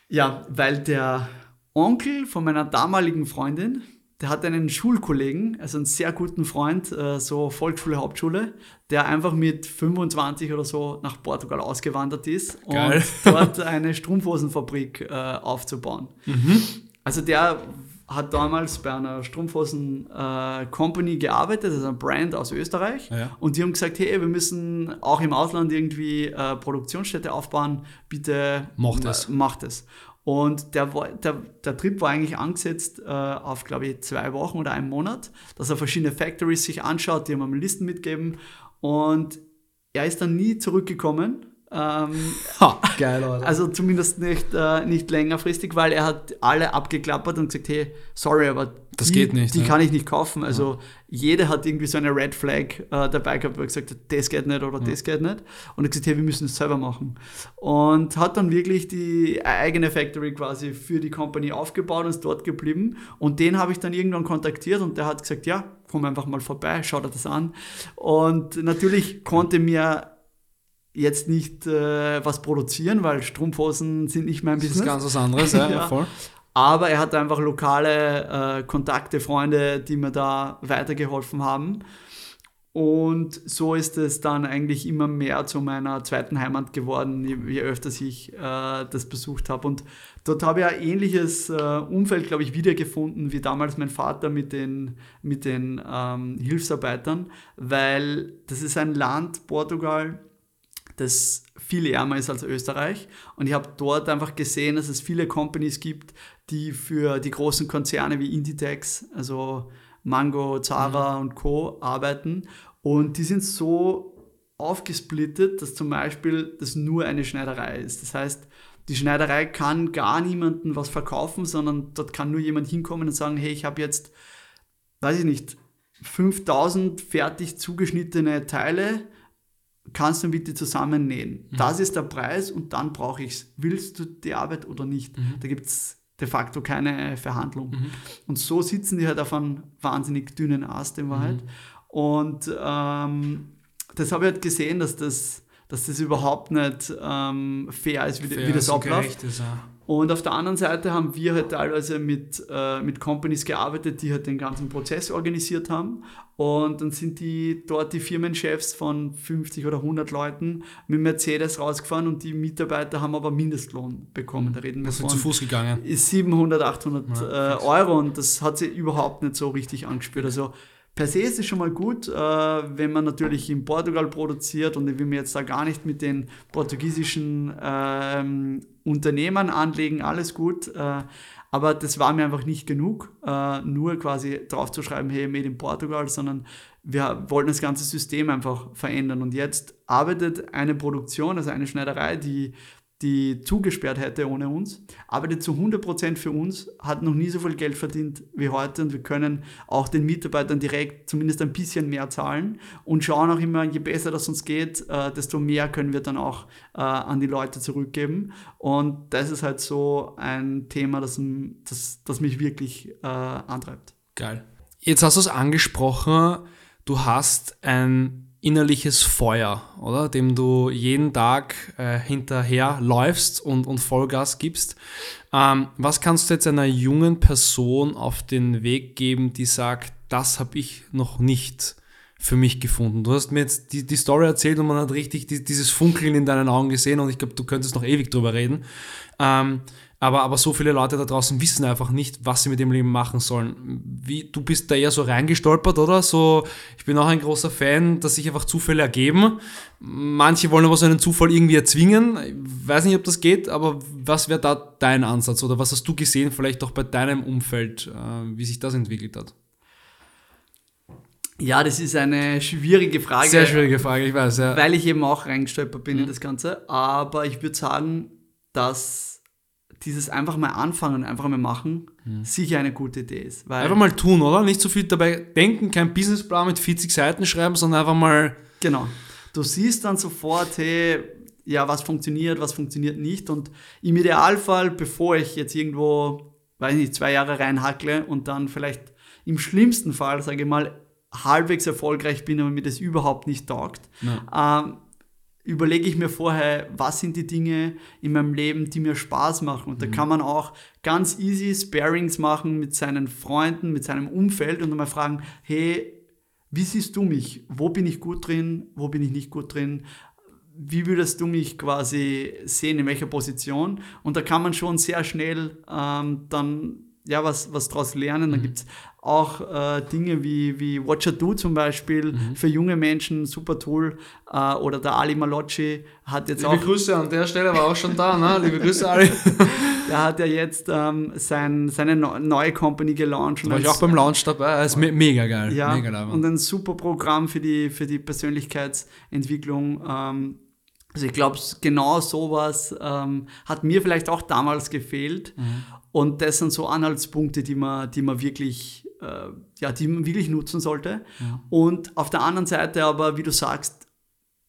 ja, 0.08 0.44
weil 0.48 0.78
der 0.78 1.28
Onkel 1.74 2.26
von 2.26 2.44
meiner 2.44 2.64
damaligen 2.64 3.26
Freundin, 3.26 3.82
der 4.20 4.28
hat 4.28 4.44
einen 4.44 4.68
Schulkollegen, 4.68 5.58
also 5.60 5.78
einen 5.78 5.86
sehr 5.86 6.12
guten 6.12 6.44
Freund, 6.44 6.92
äh, 6.92 7.20
so 7.20 7.48
Volksschule, 7.50 7.96
Hauptschule, 7.96 8.54
der 8.90 9.06
einfach 9.06 9.32
mit 9.32 9.66
25 9.66 10.52
oder 10.52 10.64
so 10.64 11.00
nach 11.02 11.22
Portugal 11.22 11.60
ausgewandert 11.60 12.26
ist 12.26 12.58
Geil. 12.68 13.02
und 13.24 13.32
dort 13.32 13.60
eine 13.60 13.94
Strumpfhosenfabrik 13.94 15.02
äh, 15.02 15.14
aufzubauen. 15.14 16.08
Mhm. 16.26 16.62
Also 17.04 17.22
der 17.22 17.62
hat 18.10 18.34
damals 18.34 18.78
bei 18.78 18.92
einer 18.92 19.22
Strumpfhosen-Company 19.22 21.12
äh, 21.12 21.16
gearbeitet, 21.16 21.72
also 21.72 21.86
ein 21.86 21.98
Brand 21.98 22.34
aus 22.34 22.50
Österreich. 22.50 23.08
Ja. 23.08 23.36
Und 23.38 23.56
die 23.56 23.62
haben 23.62 23.72
gesagt, 23.72 24.00
hey, 24.00 24.20
wir 24.20 24.26
müssen 24.26 25.00
auch 25.00 25.20
im 25.20 25.32
Ausland 25.32 25.72
irgendwie 25.72 26.26
äh, 26.26 26.56
Produktionsstätte 26.56 27.32
aufbauen, 27.32 27.86
bitte 28.08 28.68
macht 28.76 29.04
es. 29.04 29.28
Macht 29.28 29.62
es. 29.62 29.86
Und 30.24 30.74
der, 30.74 30.86
der, 31.22 31.34
der 31.64 31.76
Trip 31.76 32.00
war 32.00 32.10
eigentlich 32.10 32.36
angesetzt 32.36 33.00
äh, 33.00 33.08
auf, 33.08 33.62
glaube 33.62 33.86
ich, 33.86 34.02
zwei 34.02 34.32
Wochen 34.32 34.58
oder 34.58 34.72
einen 34.72 34.88
Monat, 34.88 35.30
dass 35.54 35.70
er 35.70 35.76
verschiedene 35.76 36.12
Factories 36.12 36.64
sich 36.64 36.82
anschaut, 36.82 37.28
die 37.28 37.32
ihm 37.32 37.54
Listen 37.54 37.84
mitgeben. 37.84 38.38
Und 38.80 39.38
er 39.92 40.04
ist 40.04 40.20
dann 40.20 40.34
nie 40.34 40.58
zurückgekommen 40.58 41.46
Ähm, 41.72 42.34
ha, 42.58 42.80
geil, 42.98 43.22
oder? 43.22 43.46
Also 43.46 43.68
zumindest 43.68 44.18
nicht, 44.18 44.46
äh, 44.52 44.84
nicht 44.84 45.08
längerfristig, 45.10 45.76
weil 45.76 45.92
er 45.92 46.04
hat 46.04 46.34
alle 46.40 46.74
abgeklappert 46.74 47.38
und 47.38 47.46
gesagt, 47.46 47.68
hey, 47.68 47.92
sorry, 48.12 48.48
aber 48.48 48.74
Das 48.96 49.08
die, 49.08 49.14
geht 49.14 49.32
nicht, 49.32 49.54
die 49.54 49.60
ja. 49.60 49.66
kann 49.66 49.80
ich 49.80 49.92
nicht 49.92 50.04
kaufen. 50.04 50.42
Also 50.42 50.78
jeder 51.08 51.48
hat 51.48 51.66
irgendwie 51.66 51.86
so 51.86 51.98
eine 51.98 52.14
Red 52.14 52.34
Flag 52.34 52.80
äh, 52.80 53.08
dabei 53.08 53.38
gehabt, 53.38 53.56
wo 53.56 53.60
er 53.60 53.68
gesagt 53.68 53.92
hat, 53.92 53.98
das 54.08 54.28
geht 54.28 54.48
nicht 54.48 54.64
oder 54.64 54.80
das 54.80 55.04
geht 55.04 55.20
nicht. 55.20 55.44
Und 55.76 55.84
er 55.84 55.84
hat 55.84 55.90
gesagt, 55.92 56.06
hey, 56.06 56.16
wir 56.16 56.24
müssen 56.24 56.46
es 56.46 56.56
selber 56.56 56.76
machen. 56.76 57.14
Und 57.54 58.16
hat 58.16 58.36
dann 58.36 58.50
wirklich 58.50 58.88
die 58.88 59.40
eigene 59.44 59.92
Factory 59.92 60.34
quasi 60.34 60.72
für 60.72 60.98
die 60.98 61.10
Company 61.10 61.52
aufgebaut 61.52 62.04
und 62.04 62.10
ist 62.10 62.20
dort 62.24 62.42
geblieben. 62.42 62.96
Und 63.20 63.38
den 63.38 63.56
habe 63.58 63.70
ich 63.70 63.78
dann 63.78 63.92
irgendwann 63.92 64.24
kontaktiert 64.24 64.80
und 64.80 64.98
der 64.98 65.06
hat 65.06 65.22
gesagt, 65.22 65.46
ja, 65.46 65.62
komm 65.88 66.04
einfach 66.04 66.26
mal 66.26 66.40
vorbei, 66.40 66.82
schau 66.82 66.98
dir 66.98 67.10
das 67.10 67.26
an. 67.26 67.54
Und 67.94 68.60
natürlich 68.60 69.22
konnte 69.22 69.60
mir 69.60 70.16
jetzt 71.00 71.28
nicht 71.28 71.66
äh, 71.66 72.24
was 72.24 72.42
produzieren, 72.42 73.02
weil 73.02 73.22
Strumpfhosen 73.22 74.08
sind 74.08 74.26
nicht 74.26 74.42
mein 74.42 74.56
das 74.56 74.64
ist 74.64 74.70
Business. 74.70 74.86
ganz 74.86 75.04
was 75.04 75.16
anderes, 75.16 75.52
ja, 75.54 75.70
Ja. 75.70 75.86
voll. 75.88 76.06
Aber 76.52 76.90
er 76.90 76.98
hat 76.98 77.14
einfach 77.14 77.38
lokale 77.38 78.58
äh, 78.58 78.62
Kontakte, 78.64 79.20
Freunde, 79.20 79.80
die 79.80 79.96
mir 79.96 80.10
da 80.10 80.58
weitergeholfen 80.62 81.42
haben. 81.44 81.80
Und 82.72 83.40
so 83.50 83.74
ist 83.74 83.98
es 83.98 84.20
dann 84.20 84.46
eigentlich 84.46 84.86
immer 84.86 85.08
mehr 85.08 85.44
zu 85.46 85.60
meiner 85.60 86.04
zweiten 86.04 86.38
Heimat 86.38 86.72
geworden, 86.72 87.24
je, 87.24 87.36
je 87.52 87.62
öfter 87.62 87.88
ich 87.88 88.32
äh, 88.32 88.36
das 88.38 89.08
besucht 89.08 89.48
habe. 89.50 89.66
Und 89.66 89.82
dort 90.24 90.44
habe 90.44 90.60
ich 90.60 90.66
ein 90.66 90.80
ähnliches 90.82 91.50
äh, 91.50 91.54
Umfeld, 91.88 92.28
glaube 92.28 92.44
ich, 92.44 92.54
wiedergefunden 92.54 93.32
wie 93.32 93.40
damals 93.40 93.76
mein 93.76 93.88
Vater 93.88 94.30
mit 94.30 94.52
den, 94.52 94.96
mit 95.22 95.44
den 95.44 95.80
ähm, 95.84 96.38
Hilfsarbeitern, 96.40 97.32
weil 97.56 98.34
das 98.46 98.62
ist 98.62 98.76
ein 98.78 98.94
Land, 98.94 99.48
Portugal, 99.48 100.20
das 101.00 101.44
viel 101.56 101.86
ärmer 101.86 102.18
ist 102.18 102.28
als 102.28 102.42
Österreich. 102.42 103.08
Und 103.36 103.46
ich 103.46 103.54
habe 103.54 103.72
dort 103.76 104.08
einfach 104.08 104.36
gesehen, 104.36 104.76
dass 104.76 104.88
es 104.88 105.00
viele 105.00 105.26
Companies 105.26 105.80
gibt, 105.80 106.14
die 106.50 106.72
für 106.72 107.20
die 107.20 107.30
großen 107.30 107.66
Konzerne 107.68 108.18
wie 108.18 108.34
Inditex, 108.34 109.06
also 109.14 109.70
Mango, 110.02 110.60
Zara 110.60 111.16
und 111.16 111.34
Co. 111.34 111.78
arbeiten. 111.80 112.42
Und 112.82 113.16
die 113.16 113.24
sind 113.24 113.42
so 113.42 114.14
aufgesplittet, 114.58 115.62
dass 115.62 115.74
zum 115.74 115.88
Beispiel 115.88 116.56
das 116.60 116.76
nur 116.76 117.06
eine 117.06 117.24
Schneiderei 117.24 117.78
ist. 117.78 118.02
Das 118.02 118.14
heißt, 118.14 118.46
die 118.88 118.96
Schneiderei 118.96 119.46
kann 119.46 119.92
gar 119.92 120.20
niemandem 120.20 120.76
was 120.76 120.90
verkaufen, 120.90 121.46
sondern 121.46 121.94
dort 121.94 122.12
kann 122.12 122.30
nur 122.30 122.40
jemand 122.40 122.68
hinkommen 122.68 123.08
und 123.08 123.14
sagen, 123.14 123.38
hey, 123.38 123.52
ich 123.52 123.64
habe 123.64 123.80
jetzt, 123.80 124.12
weiß 125.00 125.20
ich 125.20 125.24
nicht, 125.24 125.56
5000 126.02 127.00
fertig 127.00 127.58
zugeschnittene 127.58 128.46
Teile, 128.46 129.06
kannst 129.92 130.22
du 130.22 130.28
bitte 130.28 130.54
zusammennähen. 130.54 131.46
Das 131.56 131.80
ist 131.80 131.96
der 131.96 132.02
Preis 132.02 132.50
und 132.50 132.72
dann 132.72 132.92
brauche 132.92 133.22
ich 133.22 133.32
es. 133.32 133.52
Willst 133.56 133.98
du 133.98 134.04
die 134.04 134.34
Arbeit 134.34 134.66
oder 134.66 134.84
nicht? 134.84 135.14
Da 135.40 135.48
gibt 135.48 135.66
es 135.66 135.98
de 136.20 136.28
facto 136.28 136.60
keine 136.60 137.16
Verhandlung. 137.16 137.74
Und 138.26 138.38
so 138.38 138.62
sitzen 138.62 138.98
die 138.98 139.06
halt 139.06 139.18
auf 139.18 139.32
einem 139.32 139.62
wahnsinnig 139.80 140.36
dünnen 140.36 140.64
Ast 140.64 140.98
in 140.98 141.08
Wahrheit. 141.10 141.42
Und 141.88 142.48
ähm, 142.60 143.48
das 143.94 144.12
habe 144.12 144.26
ich 144.26 144.32
halt 144.32 144.42
gesehen, 144.42 144.78
dass 144.78 144.96
das, 144.96 145.42
dass 145.68 145.86
das 145.86 145.98
überhaupt 145.98 146.50
nicht 146.50 146.92
ähm, 147.00 147.68
fair 147.70 148.06
ist, 148.06 148.22
wie, 148.22 148.28
Fair 148.28 148.48
wie 148.48 148.52
das 148.52 148.68
abläuft. 148.70 149.22
ist, 149.24 149.38
ja. 149.40 149.58
Und 149.90 150.12
auf 150.12 150.22
der 150.22 150.30
anderen 150.30 150.56
Seite 150.56 150.92
haben 150.92 151.16
wir 151.16 151.34
halt 151.34 151.48
teilweise 151.48 151.98
mit, 151.98 152.46
äh, 152.48 152.80
mit 152.80 153.00
Companies 153.00 153.44
gearbeitet, 153.44 154.02
die 154.02 154.12
halt 154.12 154.24
den 154.24 154.38
ganzen 154.38 154.68
Prozess 154.68 155.10
organisiert 155.10 155.68
haben. 155.68 156.04
Und 156.36 156.80
dann 156.80 156.92
sind 156.92 157.18
die 157.18 157.64
dort 157.66 157.92
die 157.92 157.98
Firmenchefs 157.98 158.72
von 158.72 159.14
50 159.14 159.66
oder 159.66 159.78
100 159.78 160.12
Leuten 160.12 160.62
mit 160.86 161.00
Mercedes 161.00 161.58
rausgefahren 161.58 162.06
und 162.06 162.22
die 162.22 162.34
Mitarbeiter 162.34 163.00
haben 163.00 163.16
aber 163.16 163.32
Mindestlohn 163.32 164.06
bekommen. 164.14 164.52
Da 164.52 164.60
reden 164.60 164.82
wir 164.82 164.90
Das 164.90 165.00
von 165.00 165.08
zu 165.08 165.16
Fuß 165.16 165.40
gegangen. 165.40 165.82
ist 165.82 166.08
700, 166.08 166.62
800 166.62 167.20
äh, 167.20 167.64
Euro 167.64 167.98
und 167.98 168.16
das 168.16 168.42
hat 168.42 168.58
sie 168.58 168.68
überhaupt 168.68 169.24
nicht 169.24 169.34
so 169.34 169.48
richtig 169.48 169.88
angespürt. 169.88 170.24
Also 170.24 170.52
per 171.00 171.06
se 171.06 171.20
ist 171.20 171.38
es 171.38 171.46
schon 171.46 171.58
mal 171.58 171.70
gut, 171.70 172.08
äh, 172.08 172.12
wenn 172.12 172.92
man 172.92 173.06
natürlich 173.06 173.48
in 173.48 173.64
Portugal 173.64 174.06
produziert 174.08 174.76
und 174.76 174.86
ich 174.86 174.98
will 174.98 175.06
mir 175.06 175.16
jetzt 175.16 175.34
da 175.34 175.40
gar 175.40 175.64
nicht 175.64 175.86
mit 175.86 176.02
den 176.02 176.26
portugiesischen 176.52 177.54
ähm, 177.58 178.60
Unternehmern 178.84 179.48
anlegen, 179.48 180.02
alles 180.02 180.34
gut. 180.34 180.68
Äh, 180.68 181.04
aber 181.50 181.72
das 181.72 181.98
war 181.98 182.12
mir 182.12 182.26
einfach 182.26 182.44
nicht 182.44 182.66
genug, 182.66 183.14
äh, 183.24 183.62
nur 183.62 183.98
quasi 183.98 184.42
draufzuschreiben, 184.46 185.10
hey, 185.10 185.26
made 185.26 185.46
in 185.46 185.56
Portugal, 185.56 186.06
sondern 186.06 186.44
wir 186.82 187.24
wollten 187.28 187.48
das 187.48 187.62
ganze 187.62 187.84
System 187.84 188.28
einfach 188.28 188.68
verändern. 188.74 189.22
Und 189.22 189.32
jetzt 189.32 189.72
arbeitet 189.86 190.52
eine 190.52 190.74
Produktion, 190.74 191.38
also 191.38 191.48
eine 191.48 191.66
Schneiderei, 191.66 192.16
die 192.16 192.52
die 193.02 193.40
zugesperrt 193.40 193.98
hätte 193.98 194.28
ohne 194.28 194.48
uns, 194.48 194.84
arbeitet 195.08 195.42
zu 195.42 195.52
100% 195.52 196.16
für 196.16 196.30
uns, 196.30 196.70
hat 196.80 197.02
noch 197.02 197.14
nie 197.14 197.30
so 197.30 197.40
viel 197.40 197.54
Geld 197.54 197.76
verdient 197.76 198.22
wie 198.34 198.50
heute 198.50 198.82
und 198.82 198.92
wir 198.92 199.02
können 199.02 199.44
auch 199.66 199.88
den 199.88 200.04
Mitarbeitern 200.04 200.60
direkt 200.60 201.08
zumindest 201.08 201.40
ein 201.40 201.52
bisschen 201.52 201.88
mehr 201.88 202.10
zahlen 202.10 202.60
und 202.84 203.02
schauen 203.02 203.30
auch 203.30 203.38
immer, 203.38 203.64
je 203.64 203.78
besser 203.78 204.10
das 204.10 204.28
uns 204.28 204.44
geht, 204.44 204.86
äh, 204.88 205.12
desto 205.12 205.38
mehr 205.38 205.70
können 205.70 205.92
wir 205.92 206.00
dann 206.00 206.18
auch 206.18 206.46
äh, 206.74 206.80
an 206.82 207.20
die 207.20 207.26
Leute 207.26 207.60
zurückgeben 207.60 208.32
und 208.58 209.14
das 209.14 209.30
ist 209.30 209.42
halt 209.42 209.60
so 209.60 210.14
ein 210.16 210.68
Thema, 210.68 211.00
das, 211.00 211.18
das, 211.68 212.02
das 212.04 212.20
mich 212.20 212.38
wirklich 212.38 212.90
äh, 213.02 213.06
antreibt. 213.06 213.94
Geil. 214.14 214.44
Jetzt 214.78 215.02
hast 215.02 215.16
du 215.16 215.20
es 215.20 215.28
angesprochen, 215.28 216.38
du 216.84 217.00
hast 217.00 217.62
ein 217.62 218.29
innerliches 218.42 219.02
Feuer, 219.02 219.62
oder? 219.80 220.08
Dem 220.08 220.34
du 220.34 220.70
jeden 220.70 221.12
Tag 221.12 221.54
äh, 221.76 221.98
hinterher 221.98 222.78
und, 222.80 223.66
und 223.66 223.78
Vollgas 223.78 224.38
gibst. 224.38 224.76
Ähm, 225.32 225.68
was 225.76 226.00
kannst 226.00 226.30
du 226.30 226.34
jetzt 226.34 226.46
einer 226.46 226.64
jungen 226.64 227.20
Person 227.20 227.96
auf 227.96 228.22
den 228.22 228.62
Weg 228.62 228.96
geben, 228.96 229.32
die 229.32 229.44
sagt, 229.44 229.92
das 230.08 230.40
habe 230.40 230.58
ich 230.58 230.84
noch 230.92 231.18
nicht 231.18 231.76
für 232.18 232.36
mich 232.36 232.60
gefunden? 232.60 233.04
Du 233.04 233.12
hast 233.12 233.30
mir 233.30 233.40
jetzt 233.40 233.72
die, 233.72 233.86
die 233.86 233.96
Story 233.96 234.26
erzählt 234.26 234.58
und 234.58 234.66
man 234.66 234.78
hat 234.78 234.90
richtig 234.90 235.26
die, 235.26 235.44
dieses 235.44 235.70
Funkeln 235.70 236.14
in 236.14 236.26
deinen 236.26 236.48
Augen 236.48 236.70
gesehen 236.70 237.00
und 237.00 237.10
ich 237.10 237.18
glaube, 237.18 237.34
du 237.34 237.44
könntest 237.44 237.74
noch 237.74 237.84
ewig 237.84 238.10
drüber 238.10 238.32
reden. 238.32 238.64
Ähm, 239.18 239.60
aber, 240.02 240.22
aber 240.22 240.38
so 240.38 240.54
viele 240.54 240.72
Leute 240.72 240.96
da 240.96 241.04
draußen 241.04 241.38
wissen 241.42 241.62
einfach 241.66 241.90
nicht, 241.90 242.20
was 242.24 242.42
sie 242.42 242.48
mit 242.48 242.58
dem 242.58 242.72
Leben 242.72 242.90
machen 242.90 243.20
sollen. 243.20 243.82
Wie, 243.84 244.24
du 244.24 244.40
bist 244.40 244.70
da 244.70 244.74
eher 244.74 244.90
so 244.90 245.02
reingestolpert, 245.02 245.78
oder? 245.78 246.00
So, 246.00 246.46
ich 246.78 246.86
bin 246.86 246.96
auch 246.96 247.06
ein 247.06 247.20
großer 247.20 247.50
Fan, 247.50 248.00
dass 248.00 248.14
sich 248.14 248.26
einfach 248.26 248.46
Zufälle 248.46 248.80
ergeben. 248.80 249.40
Manche 249.78 250.50
wollen 250.50 250.64
aber 250.64 250.78
so 250.78 250.86
einen 250.86 250.98
Zufall 250.98 251.30
irgendwie 251.30 251.56
erzwingen. 251.56 252.16
Ich 252.16 252.34
weiß 252.68 252.86
nicht, 252.86 252.96
ob 252.96 253.04
das 253.04 253.20
geht, 253.20 253.50
aber 253.50 253.78
was 253.92 254.30
wäre 254.30 254.40
da 254.40 254.74
dein 254.78 255.04
Ansatz? 255.04 255.42
Oder 255.42 255.58
was 255.58 255.70
hast 255.70 255.86
du 255.86 255.94
gesehen, 255.94 256.32
vielleicht 256.32 256.64
auch 256.64 256.70
bei 256.70 256.82
deinem 256.82 257.22
Umfeld, 257.22 257.88
äh, 257.94 258.38
wie 258.38 258.46
sich 258.46 258.58
das 258.58 258.72
entwickelt 258.72 259.16
hat? 259.16 259.34
Ja, 261.38 261.62
das 261.62 261.78
ist 261.78 261.94
eine 261.94 262.40
schwierige 262.40 263.00
Frage. 263.00 263.28
Sehr 263.28 263.44
schwierige 263.44 263.78
Frage, 263.78 264.06
ich 264.06 264.14
weiß, 264.14 264.38
ja. 264.38 264.56
Weil 264.56 264.72
ich 264.72 264.86
eben 264.86 265.04
auch 265.04 265.26
reingestolpert 265.26 265.84
bin 265.84 265.98
in 265.98 266.06
das 266.06 266.20
Ganze. 266.20 266.66
Aber 266.70 267.26
ich 267.26 267.42
würde 267.42 267.54
sagen, 267.54 268.10
dass 268.54 269.09
dieses 269.82 270.10
einfach 270.10 270.36
mal 270.36 270.50
anfangen, 270.50 271.04
einfach 271.04 271.28
mal 271.28 271.38
machen, 271.38 271.86
sicher 272.22 272.58
eine 272.58 272.72
gute 272.72 273.00
Idee 273.00 273.22
ist. 273.22 273.50
Einfach 273.50 273.76
mal 273.76 273.92
tun, 273.92 274.20
oder? 274.20 274.42
Nicht 274.42 274.60
so 274.60 274.68
viel 274.68 274.84
dabei 274.84 275.16
denken, 275.16 275.70
kein 275.70 275.94
Businessplan 275.94 276.48
mit 276.48 276.58
40 276.58 276.92
Seiten 276.92 277.24
schreiben, 277.24 277.56
sondern 277.56 277.80
einfach 277.80 277.94
mal. 277.94 278.36
Genau. 278.60 278.86
Du 279.32 279.42
siehst 279.42 279.84
dann 279.84 279.96
sofort, 279.96 280.58
hey, 280.58 281.02
ja, 281.44 281.66
was 281.66 281.82
funktioniert, 281.82 282.40
was 282.40 282.52
funktioniert 282.52 282.98
nicht. 282.98 283.30
Und 283.30 283.50
im 283.82 283.96
Idealfall, 283.96 284.70
bevor 284.70 285.16
ich 285.16 285.36
jetzt 285.36 285.54
irgendwo, 285.54 286.34
weiß 286.58 286.74
nicht, 286.74 286.94
zwei 286.94 287.12
Jahre 287.12 287.38
reinhackle 287.38 288.04
und 288.04 288.28
dann 288.28 288.48
vielleicht 288.48 288.82
im 289.24 289.38
schlimmsten 289.38 289.92
Fall, 289.92 290.22
sage 290.22 290.42
ich 290.42 290.48
mal, 290.48 290.78
halbwegs 291.12 291.66
erfolgreich 291.66 292.24
bin, 292.24 292.40
aber 292.40 292.50
mir 292.50 292.62
das 292.62 292.78
überhaupt 292.78 293.26
nicht 293.26 293.48
taugt, 293.48 293.80
ähm, 294.34 294.76
überlege 295.44 295.88
ich 295.88 295.96
mir 295.96 296.08
vorher, 296.08 296.68
was 296.76 297.00
sind 297.00 297.16
die 297.16 297.26
Dinge 297.26 297.76
in 298.02 298.12
meinem 298.12 298.34
Leben, 298.34 298.68
die 298.68 298.80
mir 298.80 298.94
Spaß 298.94 299.42
machen. 299.42 299.72
Und 299.72 299.82
da 299.82 299.86
kann 299.86 300.08
man 300.08 300.20
auch 300.20 300.52
ganz 300.82 301.18
easy 301.18 301.54
Sparings 301.54 302.18
machen 302.18 302.58
mit 302.58 302.74
seinen 302.74 303.08
Freunden, 303.08 303.72
mit 303.72 303.84
seinem 303.84 304.08
Umfeld 304.08 304.62
und 304.62 304.70
dann 304.70 304.78
mal 304.78 304.86
fragen, 304.86 305.22
hey, 305.42 305.94
wie 306.50 306.62
siehst 306.62 306.96
du 306.96 307.02
mich? 307.02 307.44
Wo 307.48 307.70
bin 307.70 307.86
ich 307.86 308.00
gut 308.00 308.26
drin? 308.26 308.68
Wo 308.74 308.88
bin 308.88 309.02
ich 309.02 309.10
nicht 309.10 309.30
gut 309.30 309.54
drin? 309.54 309.84
Wie 310.56 310.84
würdest 310.86 311.20
du 311.20 311.26
mich 311.26 311.56
quasi 311.56 312.34
sehen? 312.44 312.78
In 312.78 312.86
welcher 312.86 313.06
Position? 313.06 313.80
Und 314.02 314.16
da 314.16 314.22
kann 314.22 314.42
man 314.42 314.52
schon 314.52 314.76
sehr 314.76 315.04
schnell 315.04 315.58
ähm, 315.68 316.26
dann 316.28 316.89
ja, 317.06 317.24
was, 317.24 317.52
was 317.52 317.68
daraus 317.68 317.94
lernen. 317.94 318.30
Dann 318.30 318.42
gibt 318.42 318.58
es 318.58 318.66
auch 319.02 319.40
äh, 319.40 319.80
Dinge 319.90 320.22
wie, 320.22 320.60
wie 320.60 320.86
Watcher 320.86 321.12
Do 321.12 321.32
zum 321.34 321.54
Beispiel 321.54 322.14
für 322.34 322.46
junge 322.46 322.76
Menschen, 322.76 323.24
super 323.26 323.58
Tool. 323.58 323.96
Äh, 324.30 324.54
oder 324.54 324.78
der 324.78 324.94
Ali 324.96 325.14
Malocci 325.14 325.84
hat 326.04 326.28
jetzt 326.28 326.44
auch 326.44 326.60
Grüße 326.60 326.94
an 326.96 327.08
der 327.08 327.26
Stelle, 327.26 327.52
war 327.54 327.64
auch 327.64 327.76
schon 327.76 327.96
da, 327.96 328.16
ne? 328.18 328.38
Liebe 328.44 328.58
Grüße, 328.60 328.88
Ali. 328.88 329.10
Der 329.88 330.04
hat 330.04 330.20
ja 330.20 330.26
jetzt 330.26 330.68
ähm, 330.68 331.10
sein, 331.16 331.68
seine 331.68 331.96
neu- 331.96 332.20
neue 332.20 332.52
Company 332.52 332.94
gelauncht. 332.94 333.48
War 333.50 333.58
ich 333.58 333.66
auch 333.66 333.80
beim 333.80 333.92
Launch 333.92 334.22
dabei, 334.22 334.64
ist 334.64 334.76
me 334.76 334.92
mega 334.92 335.26
geil. 335.26 335.52
ja, 335.52 335.74
mega 335.74 335.90
geil. 335.90 336.06
und 336.12 336.24
ein 336.24 336.36
super 336.36 336.74
Programm 336.74 337.26
für 337.26 337.40
die, 337.40 337.70
für 337.70 337.86
die 337.88 337.98
Persönlichkeitsentwicklung. 337.98 339.82
Ähm, 339.88 340.38
Also 340.92 341.06
ich 341.06 341.12
glaube, 341.12 341.38
genau 341.60 342.00
sowas 342.00 342.74
ähm, 342.80 343.26
hat 343.46 343.62
mir 343.64 343.80
vielleicht 343.82 344.08
auch 344.08 344.22
damals 344.22 344.70
gefehlt. 344.70 345.34
Mhm. 345.36 345.64
Und 345.92 346.22
das 346.22 346.38
sind 346.38 346.52
so 346.52 346.66
Anhaltspunkte, 346.66 347.42
die 347.42 347.54
man, 347.54 347.90
die 347.90 348.02
man 348.02 348.20
wirklich, 348.20 348.86
äh, 349.00 349.28
ja, 349.58 349.72
die 349.72 349.88
man 349.88 350.06
wirklich 350.06 350.28
nutzen 350.28 350.60
sollte. 350.60 351.04
Ja. 351.18 351.42
Und 351.50 351.96
auf 351.96 352.10
der 352.10 352.22
anderen 352.22 352.46
Seite 352.46 352.84
aber, 352.84 353.16
wie 353.16 353.22
du 353.22 353.32
sagst, 353.32 353.88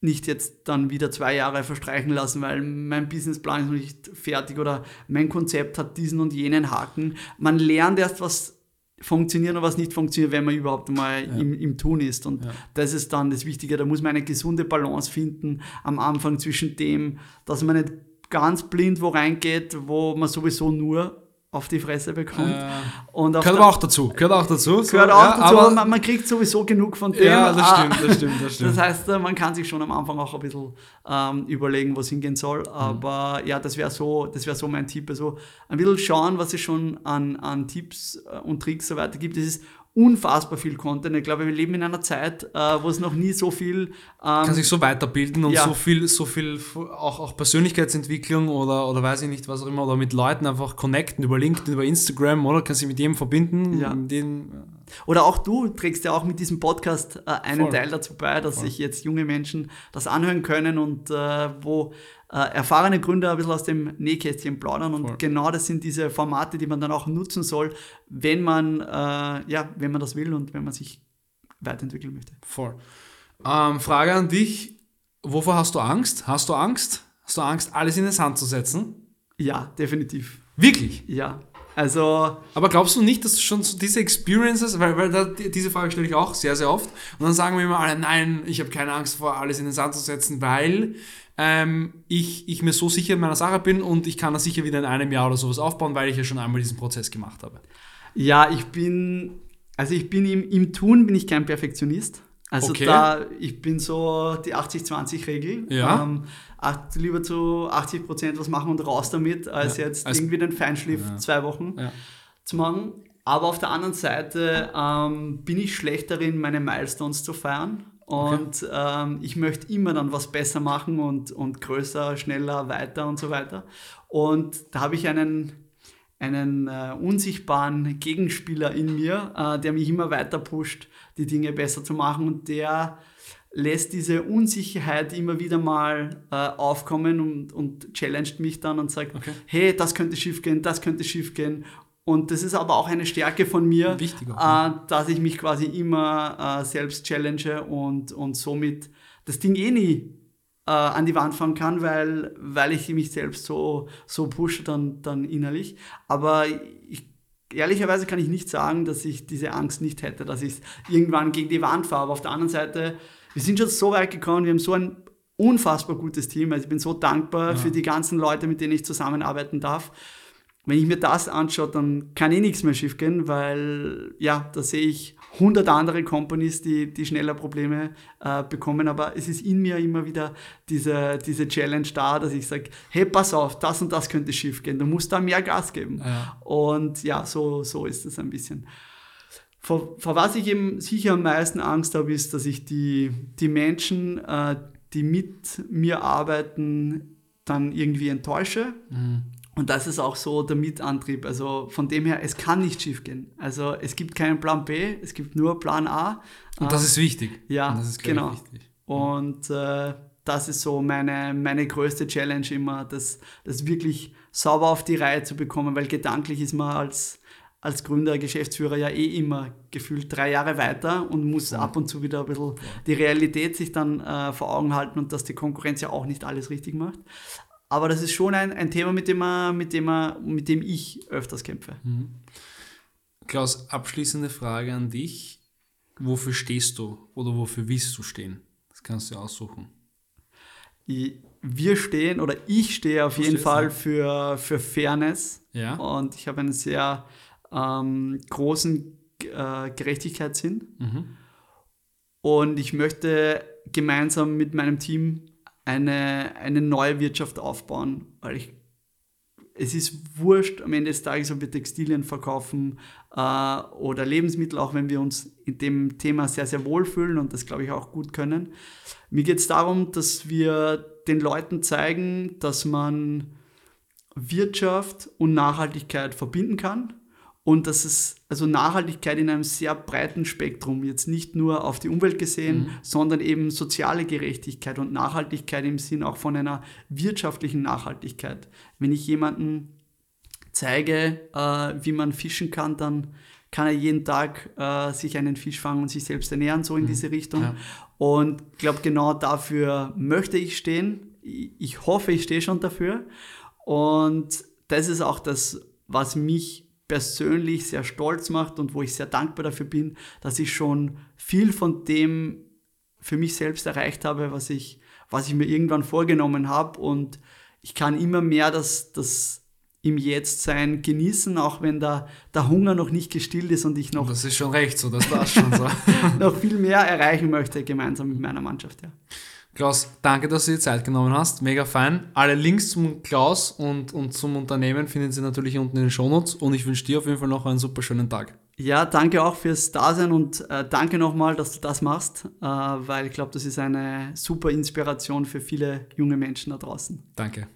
nicht 0.00 0.26
jetzt 0.26 0.68
dann 0.68 0.90
wieder 0.90 1.10
zwei 1.10 1.34
Jahre 1.36 1.62
verstreichen 1.62 2.10
lassen, 2.10 2.42
weil 2.42 2.60
mein 2.60 3.08
Businessplan 3.08 3.60
ist 3.60 3.66
noch 3.66 3.72
nicht 3.72 4.10
fertig 4.12 4.58
oder 4.58 4.82
mein 5.06 5.28
Konzept 5.28 5.78
hat 5.78 5.96
diesen 5.96 6.20
und 6.20 6.32
jenen 6.32 6.72
Haken. 6.72 7.16
Man 7.38 7.58
lernt 7.58 8.00
erst, 8.00 8.20
was 8.20 8.58
funktioniert 9.00 9.56
und 9.56 9.62
was 9.62 9.78
nicht 9.78 9.92
funktioniert, 9.92 10.32
wenn 10.32 10.44
man 10.44 10.54
überhaupt 10.54 10.88
mal 10.88 11.24
ja. 11.24 11.36
im, 11.36 11.54
im 11.54 11.78
Tun 11.78 12.00
ist. 12.00 12.26
Und 12.26 12.44
ja. 12.44 12.50
das 12.74 12.92
ist 12.92 13.12
dann 13.12 13.30
das 13.30 13.44
Wichtige. 13.44 13.76
Da 13.76 13.84
muss 13.84 14.02
man 14.02 14.10
eine 14.10 14.24
gesunde 14.24 14.64
Balance 14.64 15.10
finden 15.10 15.60
am 15.84 15.98
Anfang 15.98 16.38
zwischen 16.38 16.76
dem, 16.76 17.18
dass 17.44 17.62
man 17.62 17.76
nicht 17.76 17.92
ganz 18.30 18.62
blind 18.68 19.00
wo 19.00 19.08
reingeht, 19.08 19.76
wo 19.86 20.16
man 20.16 20.28
sowieso 20.28 20.70
nur 20.70 21.21
auf 21.52 21.68
die 21.68 21.78
Fresse 21.78 22.14
bekommt. 22.14 22.50
Äh, 22.50 22.70
und 23.12 23.32
gehört 23.32 23.46
aber 23.46 23.66
auch 23.66 23.76
dazu. 23.76 24.08
Gehört 24.08 24.32
auch 24.32 24.46
dazu. 24.46 24.82
Gehört 24.90 25.10
auch 25.10 25.22
ja, 25.22 25.36
dazu. 25.38 25.58
Aber 25.58 25.70
man, 25.70 25.90
man, 25.90 26.00
kriegt 26.00 26.26
sowieso 26.26 26.64
genug 26.64 26.96
von 26.96 27.12
dem. 27.12 27.24
Ja, 27.24 27.52
das 27.52 27.68
stimmt, 27.68 28.08
das 28.08 28.16
stimmt, 28.16 28.42
das 28.42 28.54
stimmt. 28.54 28.70
Das 28.70 28.78
heißt, 28.78 29.08
man 29.08 29.34
kann 29.34 29.54
sich 29.54 29.68
schon 29.68 29.82
am 29.82 29.92
Anfang 29.92 30.18
auch 30.18 30.32
ein 30.32 30.40
bisschen 30.40 30.72
ähm, 31.06 31.44
überlegen, 31.46 31.94
wo 31.94 32.00
es 32.00 32.08
hingehen 32.08 32.36
soll. 32.36 32.60
Mhm. 32.60 32.68
Aber 32.68 33.40
mhm. 33.42 33.48
ja, 33.48 33.60
das 33.60 33.76
wäre 33.76 33.90
so, 33.90 34.26
das 34.26 34.44
so 34.58 34.66
mein 34.66 34.86
Tipp. 34.86 35.10
Also 35.10 35.36
ein 35.68 35.76
bisschen 35.76 35.98
schauen, 35.98 36.38
was 36.38 36.54
es 36.54 36.60
schon 36.62 36.98
an, 37.04 37.36
an 37.36 37.68
Tipps 37.68 38.16
äh, 38.16 38.38
und 38.38 38.62
Tricks 38.62 38.88
so 38.88 38.96
weiter 38.96 39.18
gibt. 39.18 39.36
Das 39.36 39.44
ist 39.44 39.62
unfassbar 39.94 40.58
viel 40.58 40.76
Content. 40.76 41.14
Ich 41.16 41.24
glaube, 41.24 41.44
wir 41.44 41.52
leben 41.52 41.74
in 41.74 41.82
einer 41.82 42.00
Zeit, 42.00 42.44
äh, 42.54 42.58
wo 42.82 42.88
es 42.88 42.98
noch 42.98 43.12
nie 43.12 43.32
so 43.32 43.50
viel. 43.50 43.88
Ähm, 44.22 44.46
Kann 44.46 44.54
sich 44.54 44.66
so 44.66 44.80
weiterbilden 44.80 45.44
und 45.44 45.52
ja. 45.52 45.64
so 45.64 45.74
viel, 45.74 46.08
so 46.08 46.24
viel 46.24 46.58
auch, 46.74 47.20
auch 47.20 47.36
Persönlichkeitsentwicklung 47.36 48.48
oder, 48.48 48.88
oder 48.88 49.02
weiß 49.02 49.22
ich 49.22 49.28
nicht, 49.28 49.48
was 49.48 49.62
auch 49.62 49.66
immer, 49.66 49.84
oder 49.84 49.96
mit 49.96 50.12
Leuten 50.12 50.46
einfach 50.46 50.76
connecten 50.76 51.24
über 51.24 51.38
LinkedIn, 51.38 51.74
über 51.74 51.84
Instagram, 51.84 52.46
oder? 52.46 52.62
Kann 52.62 52.74
sich 52.74 52.88
mit 52.88 52.98
jedem 52.98 53.16
verbinden. 53.16 53.78
Ja. 53.78 53.94
Den, 53.94 54.50
oder 55.06 55.24
auch 55.24 55.38
du 55.38 55.68
trägst 55.68 56.04
ja 56.04 56.12
auch 56.12 56.24
mit 56.24 56.38
diesem 56.40 56.60
Podcast 56.60 57.22
äh, 57.26 57.30
einen 57.30 57.62
Voll. 57.62 57.70
Teil 57.70 57.90
dazu 57.90 58.14
bei, 58.16 58.40
dass 58.40 58.56
Voll. 58.56 58.66
sich 58.66 58.78
jetzt 58.78 59.04
junge 59.04 59.24
Menschen 59.24 59.70
das 59.92 60.06
anhören 60.06 60.42
können 60.42 60.78
und 60.78 61.10
äh, 61.10 61.50
wo 61.62 61.92
äh, 62.32 62.38
erfahrene 62.38 62.98
Gründer 63.00 63.30
ein 63.30 63.36
bisschen 63.36 63.52
aus 63.52 63.64
dem 63.64 63.94
Nähkästchen 63.98 64.58
plaudern. 64.58 64.94
Und 64.94 65.08
Voll. 65.08 65.16
genau 65.18 65.50
das 65.50 65.66
sind 65.66 65.84
diese 65.84 66.10
Formate, 66.10 66.58
die 66.58 66.66
man 66.66 66.80
dann 66.80 66.92
auch 66.92 67.06
nutzen 67.06 67.42
soll, 67.42 67.74
wenn 68.08 68.42
man, 68.42 68.80
äh, 68.80 68.84
ja, 68.84 69.68
wenn 69.76 69.92
man 69.92 70.00
das 70.00 70.16
will 70.16 70.32
und 70.34 70.54
wenn 70.54 70.64
man 70.64 70.72
sich 70.72 71.02
weiterentwickeln 71.60 72.14
möchte. 72.14 72.32
Voll. 72.42 72.76
Ähm, 73.44 73.80
Frage 73.80 74.14
an 74.14 74.28
dich: 74.28 74.78
Wovor 75.22 75.54
hast 75.56 75.74
du 75.74 75.80
Angst? 75.80 76.26
Hast 76.26 76.48
du 76.48 76.54
Angst? 76.54 77.04
Hast 77.24 77.36
du 77.36 77.42
Angst, 77.42 77.74
alles 77.74 77.96
in 77.96 78.04
den 78.04 78.12
Sand 78.12 78.38
zu 78.38 78.46
setzen? 78.46 79.14
Ja, 79.38 79.72
definitiv. 79.78 80.40
Wirklich? 80.56 81.04
Ja. 81.06 81.40
Also. 81.74 82.36
Aber 82.54 82.68
glaubst 82.68 82.96
du 82.96 83.02
nicht, 83.02 83.24
dass 83.24 83.40
schon 83.40 83.62
so 83.62 83.78
diese 83.78 84.00
Experiences, 84.00 84.78
weil, 84.78 84.96
weil 84.96 85.10
da, 85.10 85.24
diese 85.24 85.70
Frage 85.70 85.90
stelle 85.90 86.06
ich 86.06 86.14
auch 86.14 86.34
sehr, 86.34 86.56
sehr 86.56 86.70
oft, 86.70 86.90
und 87.18 87.24
dann 87.24 87.32
sagen 87.32 87.56
wir 87.56 87.64
immer 87.64 87.80
alle, 87.80 87.98
nein, 87.98 88.42
ich 88.46 88.60
habe 88.60 88.70
keine 88.70 88.92
Angst 88.92 89.16
vor, 89.16 89.36
alles 89.36 89.58
in 89.58 89.64
den 89.64 89.72
Sand 89.72 89.94
zu 89.94 90.00
setzen, 90.00 90.40
weil 90.40 90.96
ähm, 91.38 91.94
ich, 92.08 92.48
ich 92.48 92.62
mir 92.62 92.72
so 92.72 92.88
sicher 92.88 93.14
in 93.14 93.20
meiner 93.20 93.36
Sache 93.36 93.58
bin 93.58 93.80
und 93.80 94.06
ich 94.06 94.18
kann 94.18 94.34
das 94.34 94.44
sicher 94.44 94.64
wieder 94.64 94.78
in 94.78 94.84
einem 94.84 95.10
Jahr 95.12 95.26
oder 95.26 95.36
sowas 95.36 95.58
aufbauen, 95.58 95.94
weil 95.94 96.10
ich 96.10 96.16
ja 96.16 96.24
schon 96.24 96.38
einmal 96.38 96.60
diesen 96.60 96.76
Prozess 96.76 97.10
gemacht 97.10 97.42
habe. 97.42 97.60
Ja, 98.14 98.50
ich 98.50 98.66
bin, 98.66 99.40
also 99.76 99.94
ich 99.94 100.10
bin 100.10 100.26
im, 100.26 100.48
im 100.50 100.72
Tun 100.72 101.06
bin 101.06 101.16
ich 101.16 101.26
kein 101.26 101.46
Perfektionist. 101.46 102.22
Also 102.52 102.72
okay. 102.72 102.84
da, 102.84 103.26
ich 103.40 103.62
bin 103.62 103.78
so 103.78 104.36
die 104.44 104.54
80-20-Regel. 104.54 105.72
Ja. 105.72 106.02
Ähm, 106.02 106.24
lieber 106.96 107.22
zu 107.22 107.68
80 107.70 108.06
Prozent 108.06 108.38
was 108.38 108.48
machen 108.48 108.70
und 108.70 108.86
raus 108.86 109.08
damit, 109.08 109.48
als 109.48 109.78
ja. 109.78 109.86
jetzt 109.86 110.06
als, 110.06 110.18
irgendwie 110.18 110.36
den 110.36 110.52
Feinschliff 110.52 111.00
ja. 111.00 111.16
zwei 111.16 111.42
Wochen 111.44 111.76
ja. 111.78 111.92
zu 112.44 112.56
machen. 112.56 112.92
Aber 113.24 113.46
auf 113.46 113.58
der 113.58 113.70
anderen 113.70 113.94
Seite 113.94 114.70
ähm, 114.74 115.44
bin 115.44 115.56
ich 115.56 115.74
schlecht 115.74 116.10
darin, 116.10 116.38
meine 116.38 116.60
Milestones 116.60 117.24
zu 117.24 117.32
feiern. 117.32 117.84
Und 118.04 118.62
okay. 118.62 118.66
ähm, 118.70 119.20
ich 119.22 119.36
möchte 119.36 119.72
immer 119.72 119.94
dann 119.94 120.12
was 120.12 120.30
besser 120.30 120.60
machen 120.60 121.00
und, 121.00 121.32
und 121.32 121.62
größer, 121.62 122.18
schneller, 122.18 122.68
weiter 122.68 123.06
und 123.06 123.18
so 123.18 123.30
weiter. 123.30 123.64
Und 124.08 124.74
da 124.74 124.80
habe 124.80 124.94
ich 124.94 125.08
einen, 125.08 125.52
einen 126.22 126.68
äh, 126.68 126.94
unsichtbaren 127.00 127.98
Gegenspieler 127.98 128.72
in 128.72 128.94
mir, 128.94 129.32
äh, 129.36 129.58
der 129.58 129.72
mich 129.72 129.88
immer 129.88 130.08
weiter 130.10 130.38
pusht, 130.38 130.86
die 131.18 131.26
Dinge 131.26 131.52
besser 131.52 131.82
zu 131.82 131.94
machen. 131.94 132.28
Und 132.28 132.46
der 132.46 132.98
lässt 133.50 133.92
diese 133.92 134.22
Unsicherheit 134.22 135.12
immer 135.12 135.40
wieder 135.40 135.58
mal 135.58 136.22
äh, 136.30 136.36
aufkommen 136.36 137.18
und, 137.20 137.52
und 137.52 137.92
challenged 137.92 138.38
mich 138.38 138.60
dann 138.60 138.78
und 138.78 138.92
sagt, 138.92 139.16
okay. 139.16 139.32
hey, 139.46 139.76
das 139.76 139.96
könnte 139.96 140.16
schief 140.16 140.42
gehen, 140.42 140.62
das 140.62 140.80
könnte 140.80 141.02
schief 141.02 141.34
gehen. 141.34 141.64
Und 142.04 142.30
das 142.30 142.44
ist 142.44 142.54
aber 142.54 142.76
auch 142.76 142.88
eine 142.88 143.04
Stärke 143.04 143.44
von 143.44 143.68
mir, 143.68 143.96
äh, 144.00 144.70
dass 144.86 145.08
ich 145.08 145.18
mich 145.18 145.38
quasi 145.38 145.66
immer 145.66 146.60
äh, 146.60 146.64
selbst 146.64 147.04
challenge 147.04 147.64
und, 147.64 148.12
und 148.12 148.36
somit 148.36 148.90
das 149.24 149.40
Ding 149.40 149.56
eh 149.56 149.72
nie 149.72 150.21
äh, 150.66 150.70
an 150.70 151.06
die 151.06 151.14
Wand 151.14 151.34
fahren 151.34 151.54
kann, 151.54 151.82
weil, 151.82 152.34
weil 152.38 152.72
ich 152.72 152.88
mich 152.88 153.12
selbst 153.12 153.44
so, 153.44 153.88
so 154.06 154.28
pushe 154.28 154.62
dann, 154.62 155.02
dann 155.02 155.24
innerlich. 155.24 155.76
Aber 156.08 156.46
ich, 156.88 157.06
ehrlicherweise 157.52 158.06
kann 158.06 158.18
ich 158.18 158.28
nicht 158.28 158.48
sagen, 158.48 158.84
dass 158.84 159.04
ich 159.04 159.26
diese 159.26 159.52
Angst 159.52 159.80
nicht 159.80 160.02
hätte, 160.02 160.24
dass 160.24 160.42
ich 160.42 160.54
irgendwann 160.88 161.32
gegen 161.32 161.48
die 161.48 161.62
Wand 161.62 161.86
fahre. 161.86 162.04
Aber 162.04 162.12
auf 162.12 162.22
der 162.22 162.30
anderen 162.30 162.48
Seite, 162.48 162.96
wir 163.34 163.42
sind 163.42 163.58
schon 163.58 163.68
so 163.68 163.92
weit 163.92 164.10
gekommen, 164.10 164.44
wir 164.44 164.50
haben 164.50 164.58
so 164.58 164.74
ein 164.74 164.96
unfassbar 165.36 165.96
gutes 165.96 166.28
Team. 166.28 166.52
Also 166.52 166.64
ich 166.64 166.68
bin 166.68 166.78
so 166.78 166.94
dankbar 166.94 167.52
ja. 167.52 167.56
für 167.56 167.70
die 167.70 167.82
ganzen 167.82 168.18
Leute, 168.18 168.46
mit 168.46 168.60
denen 168.60 168.72
ich 168.72 168.84
zusammenarbeiten 168.84 169.60
darf 169.60 169.92
wenn 170.64 170.78
ich 170.78 170.86
mir 170.86 170.98
das 170.98 171.28
anschaue, 171.28 171.68
dann 171.68 172.14
kann 172.14 172.32
eh 172.32 172.40
nichts 172.40 172.62
mehr 172.62 172.74
schief 172.74 172.96
gehen, 172.96 173.26
weil 173.26 174.14
ja, 174.18 174.50
da 174.54 174.62
sehe 174.62 174.86
ich 174.86 175.16
hundert 175.38 175.68
andere 175.68 176.02
Companies, 176.02 176.62
die, 176.62 176.92
die 176.92 177.06
schneller 177.06 177.34
Probleme 177.34 177.94
äh, 178.20 178.42
bekommen. 178.42 178.88
Aber 178.88 179.16
es 179.16 179.28
ist 179.28 179.42
in 179.42 179.60
mir 179.60 179.78
immer 179.78 180.04
wieder 180.04 180.34
diese, 180.68 181.18
diese 181.18 181.48
Challenge 181.48 181.88
da, 181.94 182.18
dass 182.18 182.32
ich 182.32 182.46
sage, 182.46 182.70
hey, 182.90 183.04
pass 183.04 183.34
auf, 183.34 183.58
das 183.58 183.82
und 183.82 183.92
das 183.92 184.08
könnte 184.08 184.32
schief 184.32 184.62
gehen. 184.62 184.78
Du 184.78 184.86
musst 184.86 185.12
da 185.12 185.20
mehr 185.20 185.42
Gas 185.42 185.72
geben. 185.72 185.98
Ja. 185.98 186.36
Und 186.40 187.02
ja, 187.02 187.24
so, 187.24 187.62
so 187.62 187.86
ist 187.86 188.04
es 188.04 188.18
ein 188.18 188.30
bisschen. 188.30 188.66
Vor, 189.58 189.96
vor 189.98 190.14
was 190.16 190.34
ich 190.34 190.48
eben 190.48 190.80
sicher 190.80 191.12
am 191.12 191.22
meisten 191.22 191.60
Angst 191.60 191.94
habe, 191.94 192.12
ist, 192.12 192.34
dass 192.34 192.46
ich 192.46 192.64
die, 192.64 193.12
die 193.38 193.48
Menschen, 193.48 194.18
äh, 194.18 194.56
die 194.92 195.02
mit 195.02 195.64
mir 195.70 196.02
arbeiten, 196.02 197.16
dann 197.44 197.72
irgendwie 197.72 198.08
enttäusche. 198.08 198.74
Mhm 198.90 199.22
und 199.54 199.68
das 199.68 199.86
ist 199.86 199.98
auch 199.98 200.16
so 200.16 200.42
der 200.42 200.56
Mitantrieb. 200.56 201.26
Also 201.26 201.68
von 201.68 201.88
dem 201.88 202.06
her, 202.06 202.20
es 202.22 202.36
kann 202.36 202.60
nicht 202.60 202.80
schief 202.80 203.04
gehen. 203.04 203.30
Also 203.36 203.74
es 203.74 203.96
gibt 203.96 204.14
keinen 204.14 204.40
Plan 204.40 204.64
B, 204.64 204.96
es 205.02 205.12
gibt 205.12 205.36
nur 205.36 205.60
Plan 205.60 205.86
A. 205.86 206.22
Und 206.58 206.72
das 206.72 206.84
ist 206.84 206.96
wichtig. 206.96 207.42
Ja, 207.48 207.74
das 207.74 207.88
ist, 207.88 208.02
genau. 208.02 208.32
Wichtig. 208.32 208.70
Und 208.86 209.50
äh, 209.50 209.94
das 210.24 210.48
ist 210.48 210.62
so 210.62 210.80
meine, 210.80 211.34
meine 211.34 211.66
größte 211.66 212.06
Challenge 212.06 212.46
immer, 212.50 212.84
das, 212.84 213.20
das 213.44 213.66
wirklich 213.66 214.14
sauber 214.30 214.70
auf 214.70 214.84
die 214.84 214.96
Reihe 214.96 215.22
zu 215.22 215.36
bekommen, 215.36 215.76
weil 215.76 215.86
gedanklich 215.86 216.40
ist 216.40 216.54
man 216.54 216.74
als, 216.74 217.20
als 217.60 217.84
Gründer, 217.84 218.16
Geschäftsführer 218.16 218.76
ja 218.76 218.88
eh 218.88 219.16
immer 219.16 219.52
gefühlt 219.70 220.16
drei 220.16 220.30
Jahre 220.30 220.56
weiter 220.56 221.10
und 221.10 221.30
muss 221.30 221.52
ab 221.52 221.76
und 221.76 221.88
zu 221.88 222.02
wieder 222.02 222.20
ein 222.20 222.26
bisschen 222.26 222.54
die 222.86 222.94
Realität 222.94 223.56
sich 223.56 223.72
dann 223.72 224.00
äh, 224.00 224.32
vor 224.32 224.56
Augen 224.56 224.74
halten 224.74 224.98
und 224.98 225.12
dass 225.12 225.24
die 225.24 225.34
Konkurrenz 225.34 225.82
ja 225.82 225.90
auch 225.90 226.06
nicht 226.06 226.24
alles 226.24 226.48
richtig 226.48 226.74
macht. 226.74 227.00
Aber 227.72 227.88
das 227.88 228.02
ist 228.02 228.12
schon 228.12 228.34
ein, 228.34 228.52
ein 228.52 228.70
Thema, 228.70 228.92
mit 228.92 229.08
dem, 229.08 229.16
man, 229.16 229.56
mit, 229.56 229.72
dem 229.72 229.84
man, 229.84 230.22
mit 230.26 230.46
dem 230.46 230.60
ich 230.60 231.08
öfters 231.08 231.42
kämpfe. 231.42 231.76
Mhm. 231.82 232.10
Klaus, 233.26 233.70
abschließende 233.70 234.28
Frage 234.28 234.74
an 234.74 234.90
dich. 234.90 235.40
Wofür 235.98 236.34
stehst 236.34 236.78
du 236.78 237.08
oder 237.14 237.34
wofür 237.34 237.68
willst 237.68 237.96
du 237.96 238.02
stehen? 238.02 238.42
Das 238.68 238.82
kannst 238.82 239.10
du 239.10 239.16
aussuchen. 239.16 239.70
Wir 240.84 241.76
stehen 241.76 242.20
oder 242.20 242.36
ich 242.46 242.74
stehe 242.74 243.06
auf 243.06 243.16
du 243.16 243.22
jeden 243.22 243.38
Fall 243.38 243.70
für, 243.70 244.36
für 244.36 244.58
Fairness. 244.58 245.42
Ja. 245.54 245.76
Und 245.76 246.14
ich 246.14 246.28
habe 246.28 246.40
einen 246.40 246.52
sehr 246.52 247.06
ähm, 247.50 248.20
großen 248.28 248.98
äh, 249.22 249.70
Gerechtigkeitssinn. 249.70 250.76
Mhm. 250.78 251.04
Und 252.20 252.58
ich 252.58 252.74
möchte 252.74 253.42
gemeinsam 253.72 254.36
mit 254.36 254.52
meinem 254.52 254.78
Team 254.78 255.31
eine, 255.64 256.36
eine 256.36 256.60
neue 256.60 257.00
Wirtschaft 257.00 257.38
aufbauen, 257.38 258.06
weil 258.20 258.36
ich, 258.36 258.52
es 259.54 259.74
ist 259.74 260.18
wurscht 260.18 260.60
am 260.62 260.72
Ende 260.72 260.90
des 260.90 261.02
Tages, 261.02 261.30
ob 261.30 261.40
wir 261.40 261.50
Textilien 261.50 262.04
verkaufen 262.04 262.78
äh, 263.14 263.20
oder 263.20 264.04
Lebensmittel, 264.04 264.58
auch 264.58 264.74
wenn 264.74 264.88
wir 264.88 265.00
uns 265.00 265.36
in 265.44 265.58
dem 265.58 265.98
Thema 265.98 266.26
sehr, 266.28 266.46
sehr 266.46 266.64
wohlfühlen 266.64 267.18
und 267.18 267.32
das, 267.32 267.46
glaube 267.46 267.64
ich, 267.64 267.70
auch 267.70 267.92
gut 267.92 268.12
können. 268.12 268.54
Mir 269.10 269.24
geht 269.24 269.38
es 269.38 269.46
darum, 269.46 269.92
dass 269.92 270.28
wir 270.28 270.78
den 271.06 271.20
Leuten 271.20 271.62
zeigen, 271.62 272.38
dass 272.38 272.64
man 272.64 273.36
Wirtschaft 274.14 275.10
und 275.18 275.34
Nachhaltigkeit 275.34 276.14
verbinden 276.14 276.56
kann 276.56 276.94
und 277.44 277.66
dass 277.66 277.84
es 277.84 278.14
also 278.28 278.46
Nachhaltigkeit 278.46 279.18
in 279.18 279.28
einem 279.28 279.42
sehr 279.42 279.74
breiten 279.74 280.24
Spektrum, 280.24 280.84
jetzt 280.84 281.08
nicht 281.08 281.34
nur 281.34 281.64
auf 281.64 281.80
die 281.80 281.88
Umwelt 281.88 282.18
gesehen, 282.18 282.58
mhm. 282.58 282.70
sondern 282.82 283.20
eben 283.20 283.50
soziale 283.50 284.04
Gerechtigkeit 284.04 284.78
und 284.78 284.92
Nachhaltigkeit 284.92 285.64
im 285.64 285.78
Sinn 285.78 286.04
auch 286.04 286.16
von 286.16 286.36
einer 286.36 286.62
wirtschaftlichen 286.88 287.62
Nachhaltigkeit. 287.62 288.48
Wenn 288.78 288.92
ich 288.92 289.06
jemanden 289.08 289.80
zeige, 290.52 291.28
äh, 291.34 291.74
wie 291.84 291.92
man 291.92 292.12
fischen 292.12 292.52
kann, 292.52 292.76
dann 292.76 293.08
kann 293.50 293.66
er 293.66 293.72
jeden 293.72 294.04
Tag 294.04 294.50
äh, 294.56 294.92
sich 294.92 295.18
einen 295.18 295.36
Fisch 295.36 295.60
fangen 295.60 295.82
und 295.82 295.88
sich 295.88 296.04
selbst 296.04 296.30
ernähren, 296.30 296.62
so 296.62 296.76
in 296.76 296.84
mhm. 296.84 296.88
diese 296.88 297.10
Richtung. 297.10 297.42
Ja. 297.42 297.56
Und 297.98 298.42
ich 298.52 298.58
glaube, 298.58 298.80
genau 298.82 299.14
dafür 299.14 299.92
möchte 299.96 300.38
ich 300.38 300.56
stehen. 300.56 301.16
Ich 301.22 301.86
hoffe, 301.86 302.12
ich 302.12 302.22
stehe 302.22 302.40
schon 302.40 302.60
dafür. 302.60 303.04
Und 303.64 304.44
das 304.68 304.88
ist 304.88 305.00
auch 305.00 305.18
das, 305.18 305.60
was 305.86 306.16
mich 306.16 306.71
persönlich 306.92 307.68
sehr 307.68 307.84
stolz 307.84 308.28
macht 308.28 308.58
und 308.58 308.74
wo 308.74 308.82
ich 308.82 308.94
sehr 308.94 309.06
dankbar 309.06 309.44
dafür 309.44 309.64
bin, 309.64 309.96
dass 310.20 310.38
ich 310.38 310.52
schon 310.52 310.98
viel 311.16 311.50
von 311.50 311.86
dem 311.86 312.44
für 313.00 313.16
mich 313.16 313.34
selbst 313.34 313.64
erreicht 313.64 314.04
habe, 314.04 314.30
was 314.30 314.50
ich, 314.50 314.78
was 315.08 315.26
ich 315.26 315.32
mir 315.32 315.46
irgendwann 315.46 315.84
vorgenommen 315.84 316.50
habe. 316.50 316.78
Und 316.78 317.18
ich 317.62 317.74
kann 317.74 317.98
immer 317.98 318.20
mehr 318.20 318.50
das, 318.50 318.92
das 318.92 319.46
im 319.80 319.96
Jetztsein 319.96 320.82
genießen, 320.82 321.38
auch 321.38 321.62
wenn 321.62 321.80
der, 321.80 322.08
der 322.34 322.50
Hunger 322.50 322.74
noch 322.74 322.90
nicht 322.90 323.10
gestillt 323.10 323.50
ist 323.50 323.64
und 323.64 323.78
ich 323.78 323.92
noch. 323.92 324.06
Das 324.06 324.26
ist 324.26 324.36
schon 324.36 324.50
recht 324.50 324.76
so, 324.76 324.90
das 324.90 325.10
war 325.10 325.24
schon 325.24 325.50
so. 325.50 325.66
noch 326.18 326.36
viel 326.36 326.58
mehr 326.58 326.80
erreichen 326.80 327.30
möchte, 327.30 327.64
gemeinsam 327.64 328.10
mit 328.10 328.20
meiner 328.20 328.42
Mannschaft, 328.42 328.82
ja. 328.82 328.92
Klaus, 329.54 329.90
danke, 330.00 330.28
dass 330.28 330.46
du 330.46 330.52
dir 330.52 330.60
Zeit 330.60 330.84
genommen 330.84 331.12
hast. 331.12 331.42
Mega 331.42 331.66
fein. 331.66 332.10
Alle 332.14 332.34
Links 332.34 332.70
zum 332.70 333.02
Klaus 333.02 333.50
und, 333.50 333.92
und 333.92 334.14
zum 334.14 334.36
Unternehmen 334.36 334.88
finden 334.88 335.12
Sie 335.12 335.20
natürlich 335.20 335.58
unten 335.58 335.76
in 335.76 335.84
den 335.84 335.90
Shownotes 335.90 336.34
und 336.34 336.54
ich 336.54 336.64
wünsche 336.64 336.84
dir 336.84 336.98
auf 336.98 337.06
jeden 337.06 337.18
Fall 337.18 337.28
noch 337.28 337.44
einen 337.44 337.58
super 337.58 337.82
schönen 337.82 338.08
Tag. 338.08 338.38
Ja, 338.56 338.86
danke 338.86 339.22
auch 339.22 339.34
fürs 339.34 339.72
Dasein 339.72 340.12
und 340.12 340.48
äh, 340.50 340.64
danke 340.68 340.98
nochmal, 340.98 341.34
dass 341.36 341.52
du 341.52 341.60
das 341.60 341.82
machst, 341.82 342.26
äh, 342.40 342.46
weil 342.46 343.06
ich 343.06 343.12
glaube, 343.12 343.30
das 343.32 343.44
ist 343.44 343.58
eine 343.58 344.12
super 344.14 344.50
Inspiration 344.50 345.24
für 345.24 345.40
viele 345.40 345.86
junge 345.96 346.16
Menschen 346.16 346.50
da 346.50 346.58
draußen. 346.58 347.02
Danke. 347.16 347.48